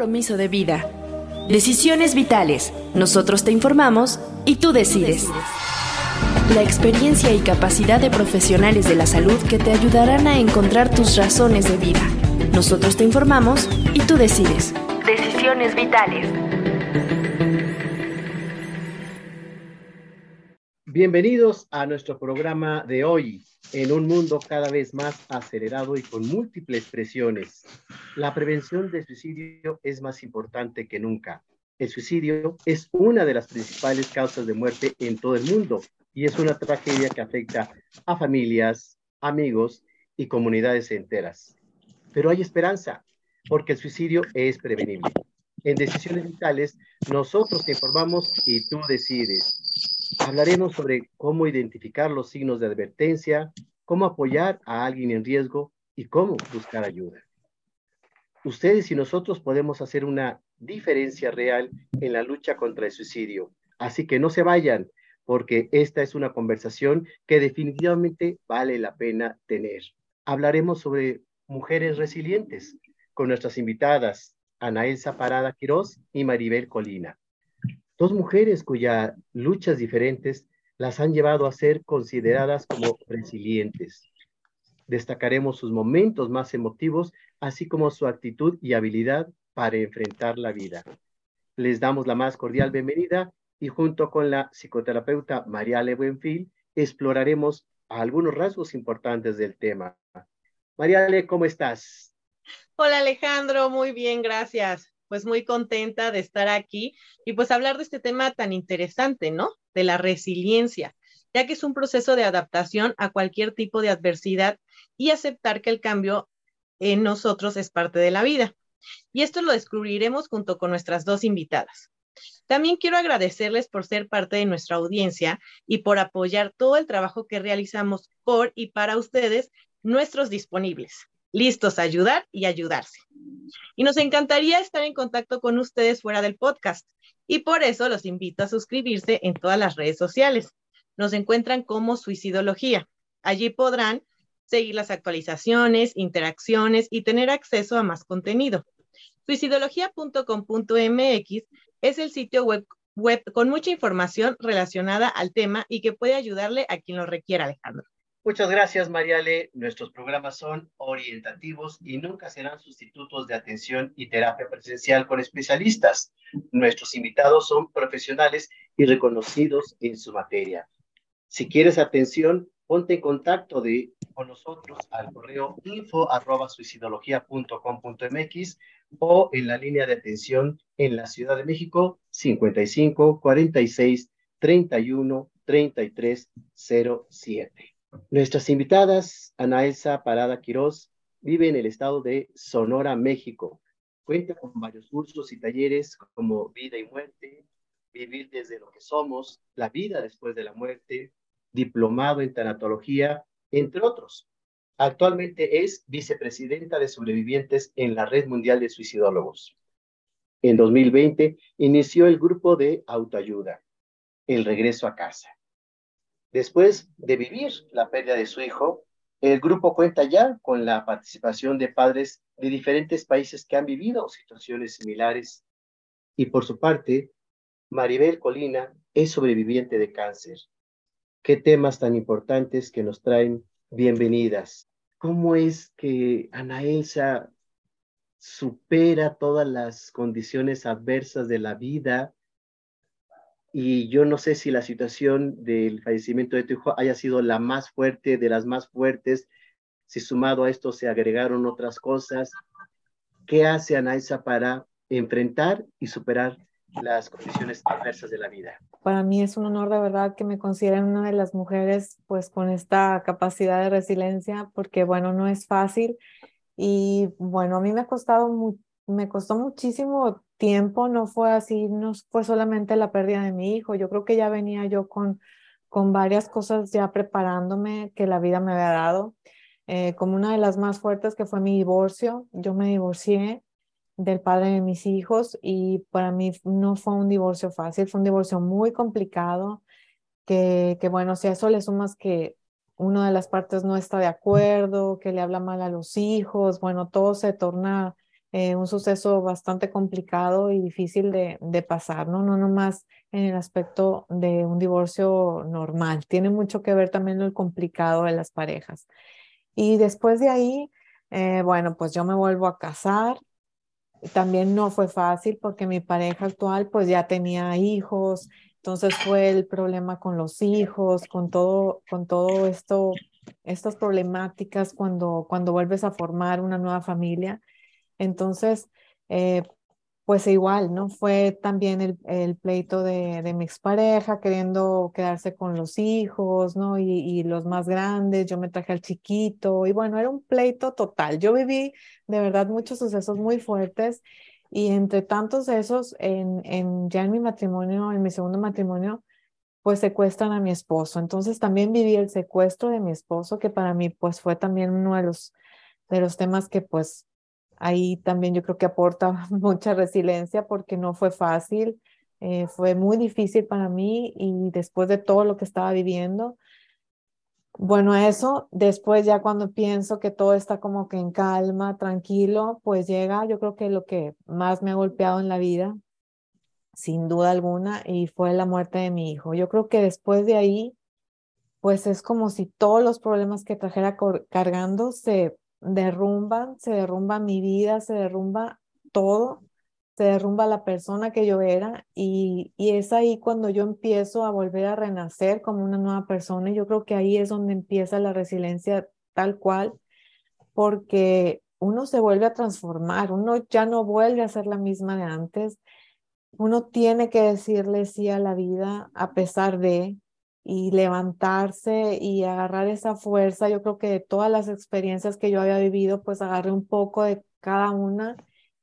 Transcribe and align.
compromiso 0.00 0.38
de 0.38 0.48
vida. 0.48 0.90
Decisiones 1.50 2.14
vitales. 2.14 2.72
Nosotros 2.94 3.44
te 3.44 3.52
informamos 3.52 4.18
y 4.46 4.56
tú 4.56 4.72
decides. 4.72 5.28
La 6.54 6.62
experiencia 6.62 7.34
y 7.34 7.40
capacidad 7.40 8.00
de 8.00 8.08
profesionales 8.08 8.88
de 8.88 8.94
la 8.94 9.04
salud 9.04 9.36
que 9.46 9.58
te 9.58 9.72
ayudarán 9.72 10.26
a 10.26 10.38
encontrar 10.38 10.88
tus 10.88 11.18
razones 11.18 11.68
de 11.68 11.76
vida. 11.76 12.00
Nosotros 12.54 12.96
te 12.96 13.04
informamos 13.04 13.68
y 13.92 14.00
tú 14.00 14.16
decides. 14.16 14.72
Decisiones 15.04 15.74
vitales. 15.74 16.26
Bienvenidos 20.86 21.68
a 21.70 21.84
nuestro 21.84 22.18
programa 22.18 22.84
de 22.88 23.04
hoy, 23.04 23.44
en 23.72 23.92
un 23.92 24.06
mundo 24.06 24.40
cada 24.40 24.68
vez 24.68 24.94
más 24.94 25.26
acelerado 25.28 25.96
y 25.96 26.02
con 26.02 26.26
múltiples 26.26 26.84
presiones. 26.86 27.64
La 28.16 28.34
prevención 28.34 28.90
del 28.90 29.06
suicidio 29.06 29.80
es 29.82 30.02
más 30.02 30.22
importante 30.22 30.88
que 30.88 30.98
nunca. 30.98 31.44
El 31.78 31.88
suicidio 31.88 32.56
es 32.66 32.88
una 32.92 33.24
de 33.24 33.34
las 33.34 33.46
principales 33.46 34.08
causas 34.08 34.46
de 34.46 34.54
muerte 34.54 34.94
en 34.98 35.16
todo 35.16 35.36
el 35.36 35.44
mundo 35.44 35.80
y 36.12 36.24
es 36.24 36.38
una 36.38 36.58
tragedia 36.58 37.08
que 37.08 37.20
afecta 37.20 37.70
a 38.06 38.16
familias, 38.16 38.98
amigos 39.20 39.84
y 40.16 40.26
comunidades 40.26 40.90
enteras. 40.90 41.54
Pero 42.12 42.30
hay 42.30 42.40
esperanza, 42.42 43.04
porque 43.48 43.72
el 43.72 43.78
suicidio 43.78 44.22
es 44.34 44.58
prevenible. 44.58 45.12
En 45.62 45.76
Decisiones 45.76 46.24
Vitales, 46.24 46.76
nosotros 47.10 47.64
te 47.64 47.72
informamos 47.72 48.32
y 48.46 48.68
tú 48.68 48.80
decides. 48.88 49.59
Hablaremos 50.18 50.74
sobre 50.74 51.08
cómo 51.16 51.46
identificar 51.46 52.10
los 52.10 52.30
signos 52.30 52.60
de 52.60 52.66
advertencia, 52.66 53.52
cómo 53.84 54.04
apoyar 54.04 54.60
a 54.66 54.84
alguien 54.84 55.10
en 55.10 55.24
riesgo 55.24 55.72
y 55.94 56.06
cómo 56.06 56.36
buscar 56.52 56.84
ayuda. 56.84 57.24
Ustedes 58.44 58.90
y 58.90 58.94
nosotros 58.94 59.40
podemos 59.40 59.80
hacer 59.82 60.04
una 60.04 60.40
diferencia 60.58 61.30
real 61.30 61.70
en 62.00 62.12
la 62.12 62.22
lucha 62.22 62.56
contra 62.56 62.86
el 62.86 62.92
suicidio. 62.92 63.52
Así 63.78 64.06
que 64.06 64.18
no 64.18 64.30
se 64.30 64.42
vayan, 64.42 64.90
porque 65.24 65.68
esta 65.72 66.02
es 66.02 66.14
una 66.14 66.32
conversación 66.32 67.06
que 67.26 67.40
definitivamente 67.40 68.38
vale 68.48 68.78
la 68.78 68.96
pena 68.96 69.38
tener. 69.46 69.82
Hablaremos 70.24 70.80
sobre 70.80 71.20
mujeres 71.46 71.98
resilientes 71.98 72.76
con 73.14 73.28
nuestras 73.28 73.58
invitadas, 73.58 74.36
Anaelsa 74.58 75.16
Parada 75.16 75.52
Quirós 75.52 76.00
y 76.12 76.24
Maribel 76.24 76.68
Colina. 76.68 77.18
Dos 78.00 78.14
mujeres 78.14 78.64
cuyas 78.64 79.12
luchas 79.34 79.76
diferentes 79.76 80.46
las 80.78 81.00
han 81.00 81.12
llevado 81.12 81.44
a 81.44 81.52
ser 81.52 81.84
consideradas 81.84 82.64
como 82.64 82.98
resilientes. 83.06 84.10
Destacaremos 84.86 85.58
sus 85.58 85.70
momentos 85.70 86.30
más 86.30 86.54
emotivos, 86.54 87.12
así 87.40 87.68
como 87.68 87.90
su 87.90 88.06
actitud 88.06 88.56
y 88.62 88.72
habilidad 88.72 89.28
para 89.52 89.76
enfrentar 89.76 90.38
la 90.38 90.50
vida. 90.50 90.82
Les 91.56 91.78
damos 91.78 92.06
la 92.06 92.14
más 92.14 92.38
cordial 92.38 92.70
bienvenida 92.70 93.34
y 93.58 93.68
junto 93.68 94.10
con 94.10 94.30
la 94.30 94.48
psicoterapeuta 94.50 95.44
María 95.46 95.82
Buenfil 95.94 96.50
exploraremos 96.74 97.66
algunos 97.90 98.34
rasgos 98.34 98.72
importantes 98.72 99.36
del 99.36 99.58
tema. 99.58 99.94
Mariale, 100.78 101.26
¿cómo 101.26 101.44
estás? 101.44 102.14
Hola 102.76 103.00
Alejandro, 103.00 103.68
muy 103.68 103.92
bien, 103.92 104.22
gracias 104.22 104.89
pues 105.10 105.26
muy 105.26 105.44
contenta 105.44 106.12
de 106.12 106.20
estar 106.20 106.46
aquí 106.46 106.96
y 107.24 107.32
pues 107.32 107.50
hablar 107.50 107.76
de 107.76 107.82
este 107.82 107.98
tema 107.98 108.30
tan 108.30 108.52
interesante, 108.52 109.32
¿no? 109.32 109.50
De 109.74 109.82
la 109.82 109.98
resiliencia, 109.98 110.94
ya 111.34 111.48
que 111.48 111.54
es 111.54 111.64
un 111.64 111.74
proceso 111.74 112.14
de 112.14 112.22
adaptación 112.22 112.94
a 112.96 113.10
cualquier 113.10 113.52
tipo 113.52 113.82
de 113.82 113.88
adversidad 113.88 114.60
y 114.96 115.10
aceptar 115.10 115.62
que 115.62 115.70
el 115.70 115.80
cambio 115.80 116.28
en 116.78 117.02
nosotros 117.02 117.56
es 117.56 117.70
parte 117.70 117.98
de 117.98 118.12
la 118.12 118.22
vida. 118.22 118.54
Y 119.12 119.22
esto 119.22 119.42
lo 119.42 119.50
descubriremos 119.50 120.28
junto 120.28 120.58
con 120.58 120.70
nuestras 120.70 121.04
dos 121.04 121.24
invitadas. 121.24 121.90
También 122.46 122.76
quiero 122.76 122.96
agradecerles 122.96 123.68
por 123.68 123.84
ser 123.84 124.08
parte 124.08 124.36
de 124.36 124.46
nuestra 124.46 124.76
audiencia 124.76 125.40
y 125.66 125.78
por 125.78 125.98
apoyar 125.98 126.54
todo 126.56 126.76
el 126.76 126.86
trabajo 126.86 127.26
que 127.26 127.40
realizamos 127.40 128.08
por 128.22 128.52
y 128.54 128.68
para 128.68 128.96
ustedes, 128.96 129.50
nuestros 129.82 130.30
disponibles 130.30 131.09
listos 131.32 131.78
a 131.78 131.82
ayudar 131.82 132.26
y 132.32 132.46
ayudarse. 132.46 132.98
Y 133.76 133.84
nos 133.84 133.96
encantaría 133.96 134.58
estar 134.60 134.82
en 134.82 134.94
contacto 134.94 135.40
con 135.40 135.58
ustedes 135.58 136.02
fuera 136.02 136.22
del 136.22 136.36
podcast 136.36 136.86
y 137.26 137.40
por 137.40 137.62
eso 137.62 137.88
los 137.88 138.04
invito 138.04 138.42
a 138.42 138.48
suscribirse 138.48 139.20
en 139.22 139.34
todas 139.34 139.58
las 139.58 139.76
redes 139.76 139.98
sociales. 139.98 140.50
Nos 140.96 141.12
encuentran 141.12 141.62
como 141.62 141.96
Suicidología. 141.96 142.88
Allí 143.22 143.50
podrán 143.50 144.02
seguir 144.44 144.74
las 144.74 144.90
actualizaciones, 144.90 145.92
interacciones 145.94 146.88
y 146.90 147.02
tener 147.02 147.30
acceso 147.30 147.78
a 147.78 147.84
más 147.84 148.04
contenido. 148.04 148.66
Suicidología.com.mx 149.26 151.44
es 151.82 151.98
el 151.98 152.10
sitio 152.10 152.44
web, 152.44 152.66
web 152.96 153.22
con 153.32 153.48
mucha 153.48 153.70
información 153.70 154.36
relacionada 154.40 155.08
al 155.08 155.32
tema 155.32 155.64
y 155.68 155.80
que 155.80 155.92
puede 155.92 156.14
ayudarle 156.14 156.66
a 156.68 156.78
quien 156.78 156.98
lo 156.98 157.06
requiera, 157.06 157.44
Alejandro. 157.44 157.84
Muchas 158.30 158.48
gracias, 158.48 158.88
Mariale. 158.88 159.50
Nuestros 159.54 159.90
programas 159.90 160.38
son 160.38 160.70
orientativos 160.76 161.80
y 161.82 161.98
nunca 161.98 162.30
serán 162.30 162.60
sustitutos 162.60 163.26
de 163.26 163.34
atención 163.34 163.92
y 163.96 164.08
terapia 164.08 164.48
presencial 164.48 165.08
con 165.08 165.18
especialistas. 165.18 166.12
Nuestros 166.52 166.94
invitados 166.94 167.48
son 167.48 167.72
profesionales 167.72 168.48
y 168.76 168.86
reconocidos 168.86 169.76
en 169.80 169.96
su 169.96 170.12
materia. 170.12 170.68
Si 171.26 171.48
quieres 171.48 171.76
atención, 171.76 172.48
ponte 172.68 172.94
en 172.94 173.00
contacto 173.00 173.60
de, 173.60 173.94
con 174.14 174.28
nosotros 174.28 174.78
al 174.92 175.12
correo 175.12 175.56
info 175.64 176.08
arroba 176.12 176.48
suicidología.com.mx 176.48 178.58
o 179.00 179.30
en 179.32 179.48
la 179.48 179.58
línea 179.58 179.86
de 179.86 179.94
atención 179.94 180.60
en 180.78 180.94
la 180.94 181.08
Ciudad 181.08 181.36
de 181.36 181.44
México 181.44 181.98
55 182.10 183.20
46 183.20 184.08
31 184.38 185.28
33 185.44 186.30
07. 186.54 187.79
Nuestras 188.10 188.48
invitadas, 188.50 189.34
Ana 189.36 189.66
Elsa 189.66 190.04
Parada 190.04 190.40
Quirós, 190.40 190.92
vive 191.20 191.48
en 191.48 191.56
el 191.56 191.66
estado 191.66 192.02
de 192.02 192.30
Sonora, 192.36 192.94
México. 192.94 193.60
Cuenta 194.04 194.36
con 194.36 194.52
varios 194.54 194.88
cursos 194.88 195.32
y 195.32 195.40
talleres 195.40 195.96
como 196.14 196.50
Vida 196.50 196.78
y 196.78 196.84
Muerte, 196.84 197.46
Vivir 197.92 198.30
desde 198.30 198.60
lo 198.60 198.70
que 198.70 198.80
somos, 198.80 199.42
La 199.56 199.70
vida 199.70 200.00
después 200.00 200.36
de 200.36 200.44
la 200.44 200.52
muerte, 200.52 201.12
Diplomado 201.52 202.20
en 202.20 202.32
Tanatología, 202.32 203.24
entre 203.50 203.82
otros. 203.82 204.28
Actualmente 204.78 205.64
es 205.64 205.84
vicepresidenta 205.88 206.78
de 206.78 206.86
sobrevivientes 206.86 207.72
en 207.74 207.96
la 207.96 208.06
Red 208.06 208.28
Mundial 208.28 208.60
de 208.60 208.68
Suicidólogos. 208.68 209.56
En 210.42 210.56
2020 210.56 211.38
inició 211.56 212.06
el 212.06 212.20
grupo 212.20 212.54
de 212.54 212.84
autoayuda, 212.86 213.64
El 214.28 214.44
Regreso 214.44 214.86
a 214.86 214.94
Casa 214.94 215.28
Después 216.32 216.88
de 216.96 217.16
vivir 217.16 217.52
la 217.72 217.90
pérdida 217.90 218.14
de 218.14 218.26
su 218.26 218.40
hijo, 218.40 218.84
el 219.20 219.40
grupo 219.40 219.74
cuenta 219.74 220.04
ya 220.04 220.38
con 220.42 220.64
la 220.64 220.86
participación 220.86 221.58
de 221.58 221.68
padres 221.68 222.22
de 222.36 222.48
diferentes 222.48 223.04
países 223.04 223.44
que 223.44 223.56
han 223.56 223.66
vivido 223.66 224.08
situaciones 224.08 224.76
similares. 224.76 225.44
Y 226.16 226.26
por 226.26 226.44
su 226.44 226.58
parte, 226.58 227.10
Maribel 227.68 228.18
Colina 228.18 228.74
es 228.94 229.10
sobreviviente 229.10 229.78
de 229.78 229.92
cáncer. 229.92 230.38
Qué 231.22 231.36
temas 231.36 231.78
tan 231.78 231.94
importantes 231.94 232.70
que 232.70 232.82
nos 232.82 233.02
traen 233.02 233.44
bienvenidas. 233.70 234.68
¿Cómo 234.98 235.34
es 235.36 235.70
que 235.76 236.28
Ana 236.32 236.62
Elsa 236.62 237.30
supera 238.18 239.14
todas 239.14 239.46
las 239.46 239.90
condiciones 239.90 240.66
adversas 240.66 241.28
de 241.28 241.38
la 241.38 241.54
vida 241.54 242.14
y 243.52 243.88
yo 243.88 244.04
no 244.04 244.18
sé 244.18 244.34
si 244.34 244.50
la 244.50 244.62
situación 244.62 245.42
del 245.44 245.82
fallecimiento 245.82 246.36
de 246.36 246.44
tu 246.44 246.54
hijo 246.54 246.78
haya 246.78 246.94
sido 246.94 247.20
la 247.20 247.38
más 247.38 247.70
fuerte, 247.70 248.16
de 248.16 248.28
las 248.28 248.46
más 248.46 248.68
fuertes, 248.68 249.28
si 249.86 249.98
sumado 249.98 250.44
a 250.44 250.50
esto 250.50 250.70
se 250.72 250.88
agregaron 250.88 251.46
otras 251.46 251.80
cosas. 251.80 252.30
¿Qué 253.26 253.46
hace 253.46 253.76
Anaisa 253.76 254.22
para 254.22 254.66
enfrentar 254.88 255.66
y 255.80 255.88
superar 255.88 256.38
las 256.80 257.10
condiciones 257.10 257.62
adversas 257.64 258.10
de 258.10 258.18
la 258.18 258.28
vida? 258.28 258.52
Para 258.82 259.02
mí 259.02 259.20
es 259.20 259.36
un 259.36 259.46
honor 259.46 259.68
de 259.68 259.80
verdad 259.80 260.14
que 260.14 260.24
me 260.24 260.38
consideren 260.38 260.84
una 260.84 261.04
de 261.04 261.12
las 261.12 261.34
mujeres 261.34 261.98
pues 262.06 262.30
con 262.30 262.50
esta 262.50 263.02
capacidad 263.04 263.62
de 263.62 263.70
resiliencia, 263.70 264.50
porque 264.54 264.84
bueno, 264.84 265.12
no 265.12 265.26
es 265.26 265.48
fácil 265.48 265.98
y 266.56 267.08
bueno, 267.18 267.56
a 267.56 267.60
mí 267.60 267.72
me 267.72 267.80
ha 267.80 267.86
costado, 267.86 268.56
me 268.86 269.08
costó 269.08 269.36
muchísimo 269.36 270.22
tiempo 270.40 270.88
no 270.88 271.06
fue 271.06 271.30
así, 271.30 271.68
no 271.68 271.92
fue 272.10 272.24
solamente 272.24 272.74
la 272.74 272.90
pérdida 272.90 273.22
de 273.22 273.32
mi 273.32 273.56
hijo, 273.56 273.74
yo 273.76 273.88
creo 273.90 274.04
que 274.04 274.16
ya 274.16 274.30
venía 274.30 274.64
yo 274.64 274.88
con, 274.88 275.20
con 275.68 275.92
varias 275.92 276.28
cosas 276.28 276.72
ya 276.72 276.90
preparándome 276.92 277.92
que 277.94 278.06
la 278.06 278.18
vida 278.18 278.40
me 278.40 278.52
había 278.52 278.70
dado, 278.70 279.14
eh, 279.66 279.94
como 279.94 280.16
una 280.16 280.32
de 280.32 280.38
las 280.38 280.56
más 280.56 280.80
fuertes 280.80 281.14
que 281.14 281.26
fue 281.26 281.40
mi 281.40 281.56
divorcio, 281.58 282.26
yo 282.32 282.54
me 282.54 282.68
divorcié 282.68 283.44
del 283.96 284.20
padre 284.20 284.48
de 284.48 284.62
mis 284.62 284.86
hijos 284.86 285.38
y 285.42 285.80
para 285.90 286.10
mí 286.10 286.32
no 286.42 286.74
fue 286.74 286.94
un 286.94 287.08
divorcio 287.08 287.50
fácil, 287.50 287.86
fue 287.86 287.98
un 287.98 288.04
divorcio 288.04 288.40
muy 288.40 288.72
complicado, 288.72 289.62
que, 290.24 290.88
bueno, 290.90 291.16
si 291.16 291.26
a 291.26 291.32
eso 291.32 291.50
le 291.50 291.60
sumas 291.60 291.96
que 291.96 292.36
una 292.76 293.04
de 293.04 293.12
las 293.12 293.28
partes 293.28 293.64
no 293.64 293.76
está 293.76 293.98
de 293.98 294.06
acuerdo, 294.06 295.00
que 295.00 295.12
le 295.12 295.20
habla 295.20 295.40
mal 295.40 295.60
a 295.60 295.68
los 295.68 295.96
hijos, 295.96 296.60
bueno, 296.60 296.88
todo 296.88 297.14
se 297.14 297.32
torna 297.32 297.96
eh, 298.32 298.54
un 298.56 298.66
suceso 298.66 299.22
bastante 299.22 299.70
complicado 299.70 300.50
y 300.52 300.60
difícil 300.60 301.10
de, 301.12 301.38
de 301.40 301.62
pasar, 301.62 302.08
¿no? 302.08 302.22
No 302.22 302.36
nomás 302.36 302.86
en 303.12 303.24
el 303.24 303.34
aspecto 303.36 304.06
de 304.08 304.44
un 304.44 304.58
divorcio 304.58 305.44
normal, 305.48 306.06
tiene 306.06 306.30
mucho 306.30 306.62
que 306.62 306.74
ver 306.74 306.90
también 306.90 307.20
el 307.20 307.32
complicado 307.32 308.04
de 308.04 308.12
las 308.12 308.30
parejas. 308.30 308.86
Y 309.54 309.76
después 309.78 310.20
de 310.20 310.28
ahí, 310.28 310.70
eh, 311.10 311.42
bueno, 311.42 311.76
pues 311.76 311.92
yo 311.92 312.04
me 312.04 312.14
vuelvo 312.14 312.46
a 312.46 312.58
casar. 312.58 313.18
También 314.14 314.54
no 314.54 314.70
fue 314.70 314.88
fácil 314.88 315.38
porque 315.40 315.66
mi 315.66 315.80
pareja 315.80 316.26
actual 316.26 316.68
pues 316.70 316.88
ya 316.88 317.06
tenía 317.06 317.56
hijos, 317.58 318.28
entonces 318.56 318.94
fue 318.96 319.28
el 319.30 319.46
problema 319.46 319.98
con 320.00 320.16
los 320.16 320.40
hijos, 320.42 321.06
con 321.06 321.30
todo, 321.30 321.82
con 321.90 322.06
todo 322.06 322.46
esto, 322.46 322.92
estas 323.44 323.76
problemáticas 323.76 324.72
cuando, 324.72 325.26
cuando 325.28 325.52
vuelves 325.52 325.84
a 325.84 325.90
formar 325.90 326.40
una 326.40 326.56
nueva 326.58 326.80
familia. 326.80 327.42
Entonces, 328.00 328.70
eh, 329.10 329.42
pues 330.06 330.26
igual, 330.26 330.74
¿no? 330.74 330.88
Fue 330.88 331.38
también 331.42 331.80
el, 331.80 331.98
el 332.06 332.36
pleito 332.36 332.82
de, 332.82 333.22
de, 333.22 333.34
mi 333.34 333.44
expareja 333.44 334.20
queriendo 334.20 334.90
quedarse 334.94 335.36
con 335.36 335.56
los 335.56 335.78
hijos, 335.78 336.56
¿no? 336.56 336.78
Y, 336.78 337.22
los 337.24 337.44
más 337.44 337.68
grandes, 337.68 338.26
yo 338.26 338.38
me 338.38 338.48
traje 338.48 338.72
al 338.72 338.80
chiquito 338.80 339.66
y 339.66 339.72
bueno, 339.72 339.98
era 339.98 340.10
un 340.10 340.22
pleito 340.24 340.72
total. 340.72 341.18
Yo 341.20 341.32
viví 341.34 341.72
de 342.08 342.20
verdad 342.20 342.48
muchos 342.48 342.78
sucesos 342.80 343.18
muy 343.18 343.38
fuertes 343.38 344.02
y 344.50 344.68
entre 344.68 345.02
tantos 345.02 345.48
esos, 345.48 345.94
en, 346.00 346.40
en, 346.44 346.90
ya 346.90 347.04
en 347.04 347.12
mi 347.12 347.20
matrimonio, 347.20 347.92
en 347.92 348.02
mi 348.02 348.10
segundo 348.10 348.38
matrimonio, 348.38 349.04
pues 349.62 349.80
secuestran 349.80 350.32
a 350.32 350.40
mi 350.40 350.50
esposo. 350.50 350.98
Entonces 350.98 351.38
también 351.38 351.72
viví 351.72 351.96
el 351.96 352.10
secuestro 352.10 352.70
de 352.70 352.80
mi 352.80 352.90
esposo, 352.92 353.38
que 353.38 353.50
para 353.50 353.74
mí 353.74 353.90
pues 353.90 354.20
fue 354.20 354.36
también 354.36 354.70
uno 354.70 354.96
de 354.96 355.02
los, 355.04 355.32
de 355.88 356.00
los 356.00 356.16
temas 356.16 356.48
que 356.48 356.62
pues 356.62 357.06
ahí 357.60 357.98
también 357.98 358.34
yo 358.34 358.42
creo 358.42 358.58
que 358.58 358.66
aporta 358.66 359.26
mucha 359.30 359.74
resiliencia 359.74 360.48
porque 360.48 360.76
no 360.76 360.94
fue 360.94 361.12
fácil, 361.12 361.80
eh, 362.18 362.48
fue 362.48 362.74
muy 362.74 362.96
difícil 362.96 363.46
para 363.46 363.68
mí 363.68 364.12
y 364.16 364.50
después 364.50 364.88
de 364.88 364.98
todo 364.98 365.24
lo 365.24 365.36
que 365.36 365.44
estaba 365.44 365.72
viviendo, 365.72 366.36
bueno, 367.58 367.94
eso 367.94 368.48
después 368.52 369.04
ya 369.04 369.20
cuando 369.20 369.50
pienso 369.52 370.00
que 370.00 370.10
todo 370.10 370.34
está 370.34 370.60
como 370.60 370.88
que 370.88 370.96
en 370.96 371.10
calma, 371.10 371.76
tranquilo, 371.76 372.60
pues 372.64 372.86
llega, 372.86 373.26
yo 373.26 373.38
creo 373.38 373.54
que 373.54 373.68
lo 373.68 373.84
que 373.84 374.14
más 374.26 374.62
me 374.62 374.70
ha 374.70 374.74
golpeado 374.74 375.20
en 375.20 375.28
la 375.28 375.38
vida, 375.38 375.76
sin 376.74 377.08
duda 377.08 377.30
alguna, 377.30 377.82
y 377.84 378.06
fue 378.06 378.32
la 378.32 378.46
muerte 378.46 378.78
de 378.78 378.90
mi 378.90 379.12
hijo. 379.12 379.34
Yo 379.34 379.48
creo 379.50 379.68
que 379.68 379.82
después 379.82 380.24
de 380.24 380.36
ahí, 380.36 380.74
pues 381.60 381.86
es 381.86 382.00
como 382.02 382.30
si 382.30 382.46
todos 382.46 382.82
los 382.82 382.98
problemas 382.98 383.44
que 383.44 383.56
trajera 383.56 383.96
cargando 384.30 384.92
se 384.92 385.36
derrumban, 385.60 386.58
se 386.58 386.72
derrumba 386.72 387.18
mi 387.20 387.40
vida, 387.40 387.80
se 387.80 387.94
derrumba 387.94 388.60
todo, 388.92 389.42
se 389.96 390.04
derrumba 390.04 390.46
la 390.46 390.64
persona 390.64 391.12
que 391.12 391.26
yo 391.26 391.40
era 391.42 391.86
y, 391.94 392.52
y 392.56 392.70
es 392.70 392.92
ahí 392.92 393.18
cuando 393.18 393.50
yo 393.50 393.64
empiezo 393.64 394.24
a 394.24 394.30
volver 394.30 394.66
a 394.66 394.76
renacer 394.76 395.42
como 395.42 395.62
una 395.64 395.78
nueva 395.78 396.06
persona. 396.06 396.50
Y 396.50 396.54
yo 396.54 396.66
creo 396.66 396.84
que 396.84 396.94
ahí 396.94 397.16
es 397.16 397.28
donde 397.28 397.52
empieza 397.52 397.98
la 397.98 398.12
resiliencia 398.12 398.88
tal 399.12 399.38
cual, 399.38 399.74
porque 400.54 401.42
uno 401.58 401.86
se 401.86 402.00
vuelve 402.00 402.26
a 402.26 402.32
transformar, 402.32 403.12
uno 403.12 403.36
ya 403.48 403.66
no 403.66 403.84
vuelve 403.84 404.22
a 404.22 404.28
ser 404.28 404.46
la 404.46 404.56
misma 404.56 404.96
de 404.96 405.02
antes, 405.02 405.58
uno 406.32 406.64
tiene 406.64 407.10
que 407.10 407.22
decirle 407.22 407.84
sí 407.84 408.08
a 408.08 408.18
la 408.18 408.34
vida 408.34 408.90
a 408.94 409.12
pesar 409.12 409.58
de, 409.58 409.96
y 410.44 410.70
levantarse 410.70 411.98
y 412.00 412.24
agarrar 412.24 412.68
esa 412.68 412.96
fuerza. 412.96 413.48
Yo 413.48 413.62
creo 413.62 413.78
que 413.78 413.88
de 413.88 414.00
todas 414.00 414.30
las 414.30 414.48
experiencias 414.48 415.16
que 415.16 415.30
yo 415.30 415.40
había 415.40 415.58
vivido, 415.58 416.02
pues 416.02 416.22
agarré 416.22 416.50
un 416.50 416.66
poco 416.66 417.02
de 417.04 417.22
cada 417.40 417.70
una 417.70 418.16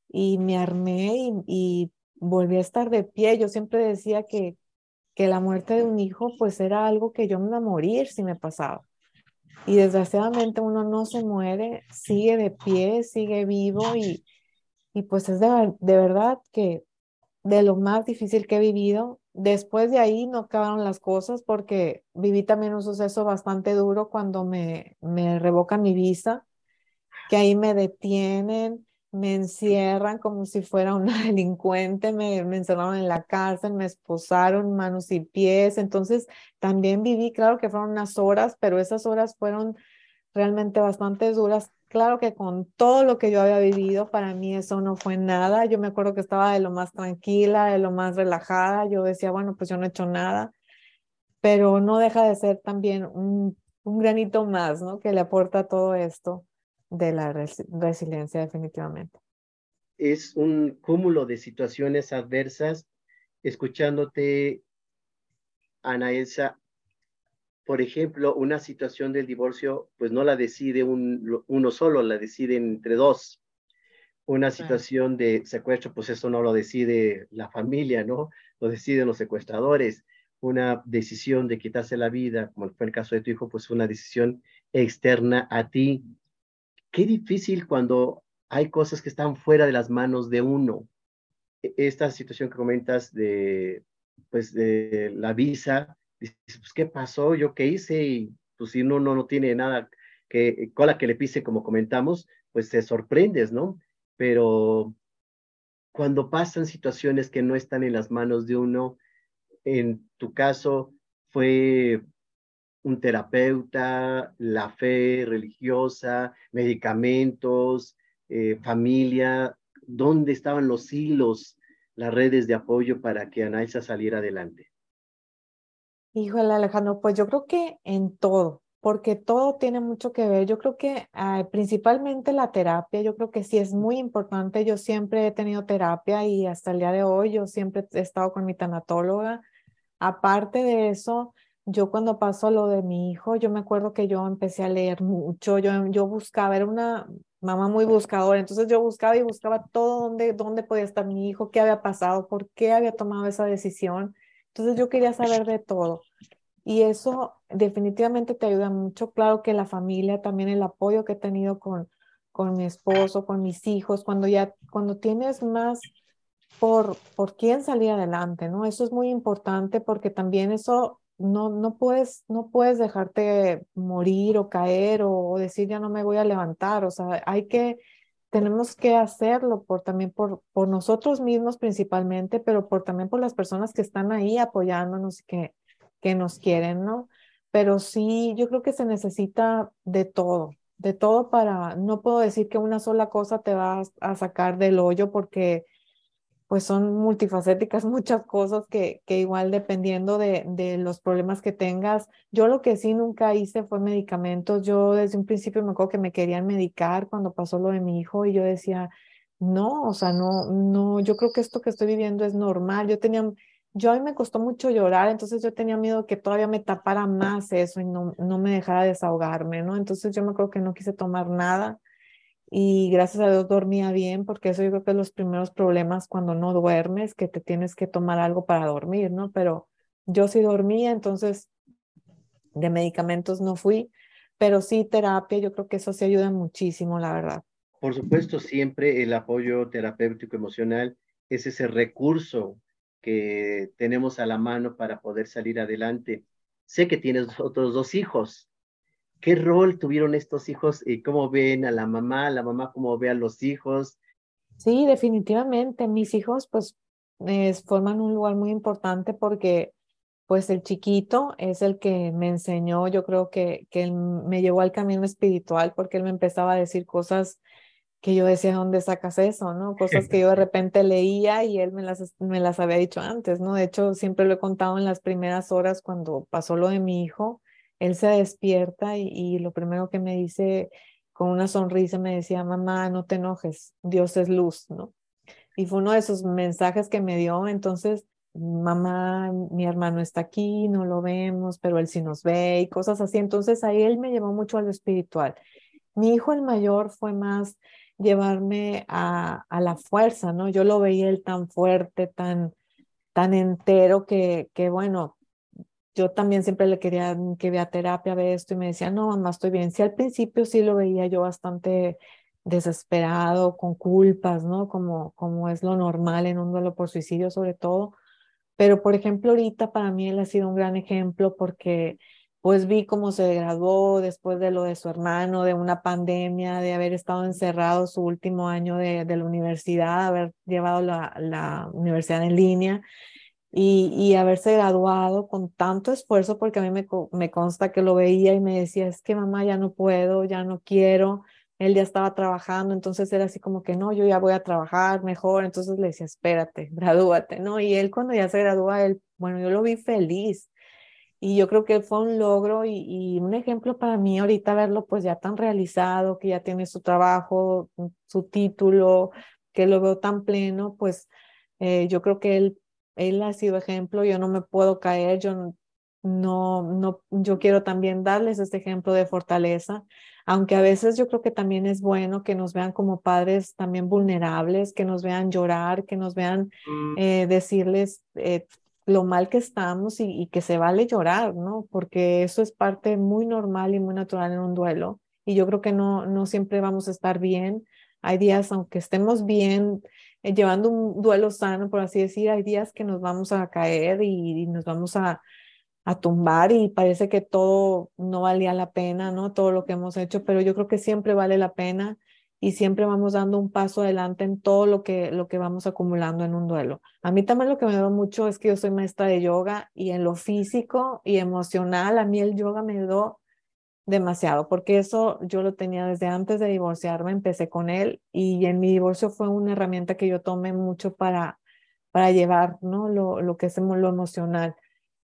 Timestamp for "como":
30.20-30.46, 82.54-82.70, 101.44-101.64, 314.70-315.12, 315.16-315.50, 343.40-343.64, 372.72-373.02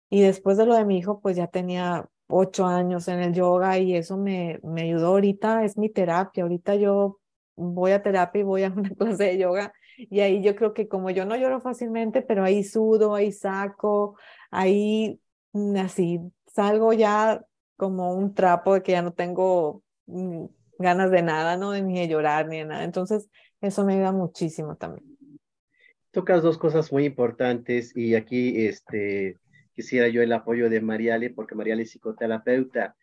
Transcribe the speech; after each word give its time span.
Y 0.09 0.21
después 0.21 0.57
de 0.57 0.65
lo 0.65 0.75
de 0.75 0.85
mi 0.85 0.97
hijo, 0.97 1.21
pues 1.21 1.37
ya 1.37 1.47
tenía 1.47 2.09
ocho 2.27 2.65
años 2.65 3.07
en 3.07 3.19
el 3.21 3.33
yoga 3.33 3.77
y 3.77 3.95
eso 3.95 4.17
me, 4.17 4.59
me 4.63 4.83
ayudó. 4.83 5.09
Ahorita 5.09 5.63
es 5.63 5.77
mi 5.77 5.89
terapia, 5.89 6.43
ahorita 6.43 6.75
yo 6.75 7.19
voy 7.55 7.91
a 7.91 8.01
terapia 8.01 8.41
y 8.41 8.43
voy 8.43 8.63
a 8.63 8.69
una 8.75 8.89
clase 8.91 9.25
de 9.25 9.37
yoga 9.37 9.73
y 9.97 10.21
ahí 10.21 10.41
yo 10.41 10.55
creo 10.55 10.73
que 10.73 10.87
como 10.87 11.11
yo 11.11 11.25
no 11.25 11.35
lloro 11.35 11.61
fácilmente, 11.61 12.21
pero 12.23 12.43
ahí 12.43 12.63
sudo, 12.63 13.13
ahí 13.15 13.31
saco, 13.31 14.17
ahí 14.49 15.19
mm, 15.53 15.77
así 15.77 16.19
salgo 16.47 16.93
ya 16.93 17.45
como 17.81 18.13
un 18.13 18.35
trapo 18.35 18.75
de 18.75 18.83
que 18.83 18.91
ya 18.91 19.01
no 19.01 19.11
tengo 19.11 19.81
mm, 20.05 20.45
ganas 20.77 21.09
de 21.09 21.23
nada, 21.23 21.57
¿no? 21.57 21.73
Ni 21.73 21.99
de 21.99 22.07
llorar 22.07 22.47
ni 22.47 22.59
de 22.59 22.65
nada. 22.65 22.83
Entonces, 22.83 23.27
eso 23.59 23.83
me 23.83 23.95
ayuda 23.95 24.11
muchísimo 24.11 24.75
también. 24.75 25.17
Tocas 26.11 26.43
dos 26.43 26.59
cosas 26.59 26.91
muy 26.91 27.05
importantes 27.05 27.97
y 27.97 28.13
aquí 28.13 28.67
este, 28.67 29.39
quisiera 29.73 30.09
yo 30.09 30.21
el 30.21 30.31
apoyo 30.31 30.69
de 30.69 30.79
Mariale, 30.79 31.31
porque 31.31 31.55
Mariale 31.55 31.81
es 31.81 31.89
psicoterapeuta. 31.89 32.95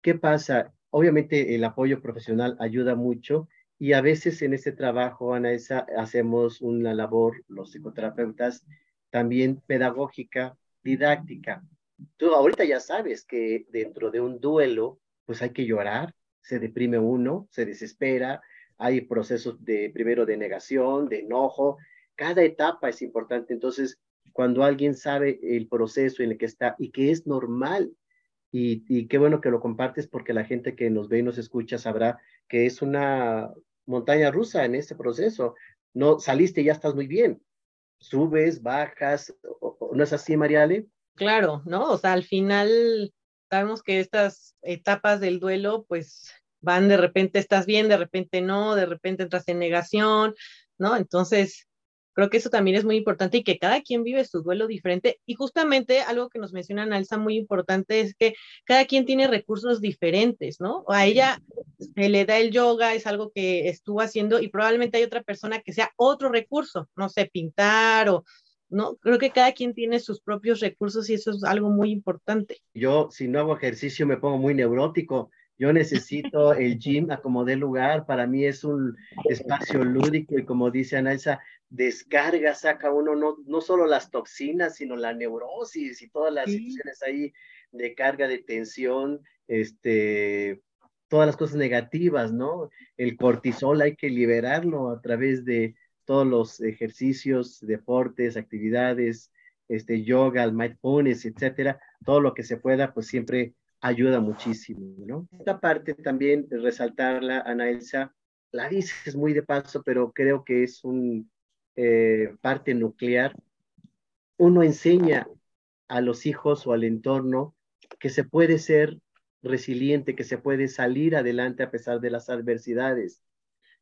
¿Qué 0.00 0.14
pasa? 0.14 0.72
Obviamente 0.90 1.56
el 1.56 1.64
apoyo 1.64 2.00
profesional 2.00 2.56
ayuda 2.60 2.94
mucho 2.94 3.48
y 3.76 3.94
a 3.94 4.02
veces 4.02 4.40
en 4.42 4.54
este 4.54 4.70
trabajo, 4.70 5.34
Anaesa, 5.34 5.84
hacemos 5.98 6.60
una 6.60 6.94
labor, 6.94 7.42
los 7.48 7.72
psicoterapeutas, 7.72 8.64
también 9.10 9.60
pedagógica, 9.66 10.56
didáctica 10.84 11.64
tú 12.16 12.34
ahorita 12.34 12.64
ya 12.64 12.80
sabes 12.80 13.24
que 13.24 13.66
dentro 13.70 14.10
de 14.10 14.20
un 14.20 14.40
duelo, 14.40 15.00
pues 15.24 15.42
hay 15.42 15.50
que 15.50 15.66
llorar, 15.66 16.14
se 16.40 16.58
deprime 16.58 16.98
uno, 16.98 17.48
se 17.50 17.64
desespera, 17.64 18.40
hay 18.78 19.02
procesos 19.02 19.64
de 19.64 19.90
primero 19.90 20.26
de 20.26 20.36
negación, 20.36 21.08
de 21.08 21.20
enojo, 21.20 21.78
cada 22.16 22.42
etapa 22.42 22.88
es 22.88 23.02
importante. 23.02 23.54
Entonces, 23.54 23.98
cuando 24.32 24.64
alguien 24.64 24.94
sabe 24.94 25.38
el 25.42 25.68
proceso 25.68 26.22
en 26.22 26.32
el 26.32 26.38
que 26.38 26.46
está 26.46 26.74
y 26.78 26.90
que 26.90 27.10
es 27.10 27.26
normal, 27.26 27.92
y, 28.50 28.84
y 28.88 29.08
qué 29.08 29.18
bueno 29.18 29.40
que 29.40 29.50
lo 29.50 29.60
compartes 29.60 30.06
porque 30.06 30.34
la 30.34 30.44
gente 30.44 30.76
que 30.76 30.90
nos 30.90 31.08
ve 31.08 31.20
y 31.20 31.22
nos 31.22 31.38
escucha 31.38 31.78
sabrá 31.78 32.20
que 32.48 32.66
es 32.66 32.82
una 32.82 33.50
montaña 33.86 34.30
rusa 34.30 34.64
en 34.64 34.74
este 34.74 34.94
proceso. 34.94 35.54
No 35.94 36.18
saliste 36.18 36.60
y 36.60 36.64
ya 36.64 36.72
estás 36.72 36.94
muy 36.94 37.06
bien. 37.06 37.42
Subes, 37.98 38.62
bajas, 38.62 39.34
¿no 39.92 40.02
es 40.02 40.12
así, 40.12 40.36
Mariale? 40.36 40.86
Claro, 41.14 41.62
¿no? 41.66 41.90
O 41.90 41.98
sea, 41.98 42.12
al 42.12 42.24
final 42.24 43.12
sabemos 43.50 43.82
que 43.82 44.00
estas 44.00 44.56
etapas 44.62 45.20
del 45.20 45.40
duelo, 45.40 45.84
pues 45.88 46.30
van 46.60 46.88
de 46.88 46.96
repente 46.96 47.38
estás 47.38 47.66
bien, 47.66 47.88
de 47.88 47.96
repente 47.98 48.40
no, 48.40 48.74
de 48.74 48.86
repente 48.86 49.24
entras 49.24 49.46
en 49.48 49.58
negación, 49.58 50.34
¿no? 50.78 50.96
Entonces, 50.96 51.66
creo 52.14 52.30
que 52.30 52.36
eso 52.38 52.50
también 52.50 52.76
es 52.76 52.84
muy 52.84 52.96
importante 52.96 53.38
y 53.38 53.44
que 53.44 53.58
cada 53.58 53.82
quien 53.82 54.04
vive 54.04 54.24
su 54.24 54.42
duelo 54.42 54.66
diferente. 54.66 55.20
Y 55.26 55.34
justamente 55.34 56.00
algo 56.00 56.28
que 56.28 56.38
nos 56.38 56.52
menciona 56.52 56.86
Nalsa 56.86 57.18
muy 57.18 57.36
importante 57.36 58.00
es 58.00 58.14
que 58.14 58.34
cada 58.64 58.86
quien 58.86 59.06
tiene 59.06 59.26
recursos 59.26 59.80
diferentes, 59.80 60.60
¿no? 60.60 60.84
A 60.88 61.06
ella 61.06 61.40
se 61.94 62.08
le 62.08 62.24
da 62.24 62.38
el 62.38 62.50
yoga, 62.52 62.94
es 62.94 63.06
algo 63.06 63.32
que 63.34 63.68
estuvo 63.68 64.00
haciendo 64.00 64.40
y 64.40 64.48
probablemente 64.48 64.98
hay 64.98 65.04
otra 65.04 65.22
persona 65.22 65.60
que 65.60 65.72
sea 65.72 65.90
otro 65.96 66.30
recurso, 66.30 66.88
no 66.96 67.08
sé, 67.08 67.26
pintar 67.26 68.08
o 68.08 68.24
¿no? 68.72 68.96
Creo 68.96 69.18
que 69.18 69.30
cada 69.30 69.52
quien 69.52 69.74
tiene 69.74 70.00
sus 70.00 70.20
propios 70.20 70.60
recursos 70.60 71.08
y 71.10 71.14
eso 71.14 71.30
es 71.30 71.44
algo 71.44 71.70
muy 71.70 71.90
importante. 71.90 72.58
Yo, 72.74 73.08
si 73.10 73.28
no 73.28 73.38
hago 73.38 73.56
ejercicio, 73.56 74.06
me 74.06 74.16
pongo 74.16 74.38
muy 74.38 74.54
neurótico. 74.54 75.30
Yo 75.58 75.72
necesito 75.72 76.52
el 76.54 76.78
gym 76.78 77.10
a 77.10 77.18
como 77.18 77.44
dé 77.44 77.56
lugar. 77.56 78.06
Para 78.06 78.26
mí 78.26 78.44
es 78.44 78.64
un 78.64 78.96
espacio 79.28 79.84
lúdico 79.84 80.38
y 80.38 80.44
como 80.44 80.70
dice 80.70 80.96
Anaisa, 80.96 81.40
descarga, 81.68 82.54
saca 82.54 82.90
uno 82.90 83.14
no, 83.14 83.36
no 83.46 83.60
solo 83.60 83.86
las 83.86 84.10
toxinas, 84.10 84.76
sino 84.76 84.96
la 84.96 85.12
neurosis 85.12 86.02
y 86.02 86.08
todas 86.08 86.32
las 86.32 86.46
situaciones 86.46 87.02
ahí 87.02 87.32
de 87.70 87.94
carga, 87.94 88.28
de 88.28 88.38
tensión, 88.38 89.20
este, 89.48 90.62
todas 91.08 91.26
las 91.26 91.36
cosas 91.36 91.56
negativas, 91.56 92.32
¿no? 92.32 92.70
El 92.96 93.16
cortisol 93.16 93.80
hay 93.82 93.96
que 93.96 94.08
liberarlo 94.08 94.90
a 94.90 95.00
través 95.00 95.44
de, 95.44 95.74
todos 96.04 96.26
los 96.26 96.60
ejercicios, 96.60 97.60
deportes, 97.60 98.36
actividades, 98.36 99.32
este, 99.68 100.04
yoga, 100.04 100.44
el 100.44 100.52
mindfulness, 100.52 101.24
etcétera, 101.24 101.80
todo 102.04 102.20
lo 102.20 102.34
que 102.34 102.42
se 102.42 102.56
pueda, 102.56 102.92
pues 102.92 103.06
siempre 103.06 103.54
ayuda 103.80 104.20
muchísimo, 104.20 104.94
¿no? 105.06 105.28
Esta 105.38 105.58
parte 105.60 105.94
también, 105.94 106.46
resaltarla, 106.50 107.40
Ana 107.40 107.68
Elsa, 107.68 108.14
la 108.52 108.68
dices 108.68 109.16
muy 109.16 109.32
de 109.32 109.42
paso, 109.42 109.82
pero 109.82 110.12
creo 110.12 110.44
que 110.44 110.62
es 110.62 110.84
un 110.84 111.30
eh, 111.74 112.34
parte 112.40 112.74
nuclear. 112.74 113.34
Uno 114.36 114.62
enseña 114.62 115.26
a 115.88 116.00
los 116.00 116.26
hijos 116.26 116.66
o 116.66 116.72
al 116.72 116.84
entorno 116.84 117.54
que 117.98 118.10
se 118.10 118.24
puede 118.24 118.58
ser 118.58 118.98
resiliente, 119.42 120.14
que 120.14 120.24
se 120.24 120.38
puede 120.38 120.68
salir 120.68 121.16
adelante 121.16 121.62
a 121.62 121.70
pesar 121.70 122.00
de 122.00 122.10
las 122.10 122.30
adversidades. 122.30 123.22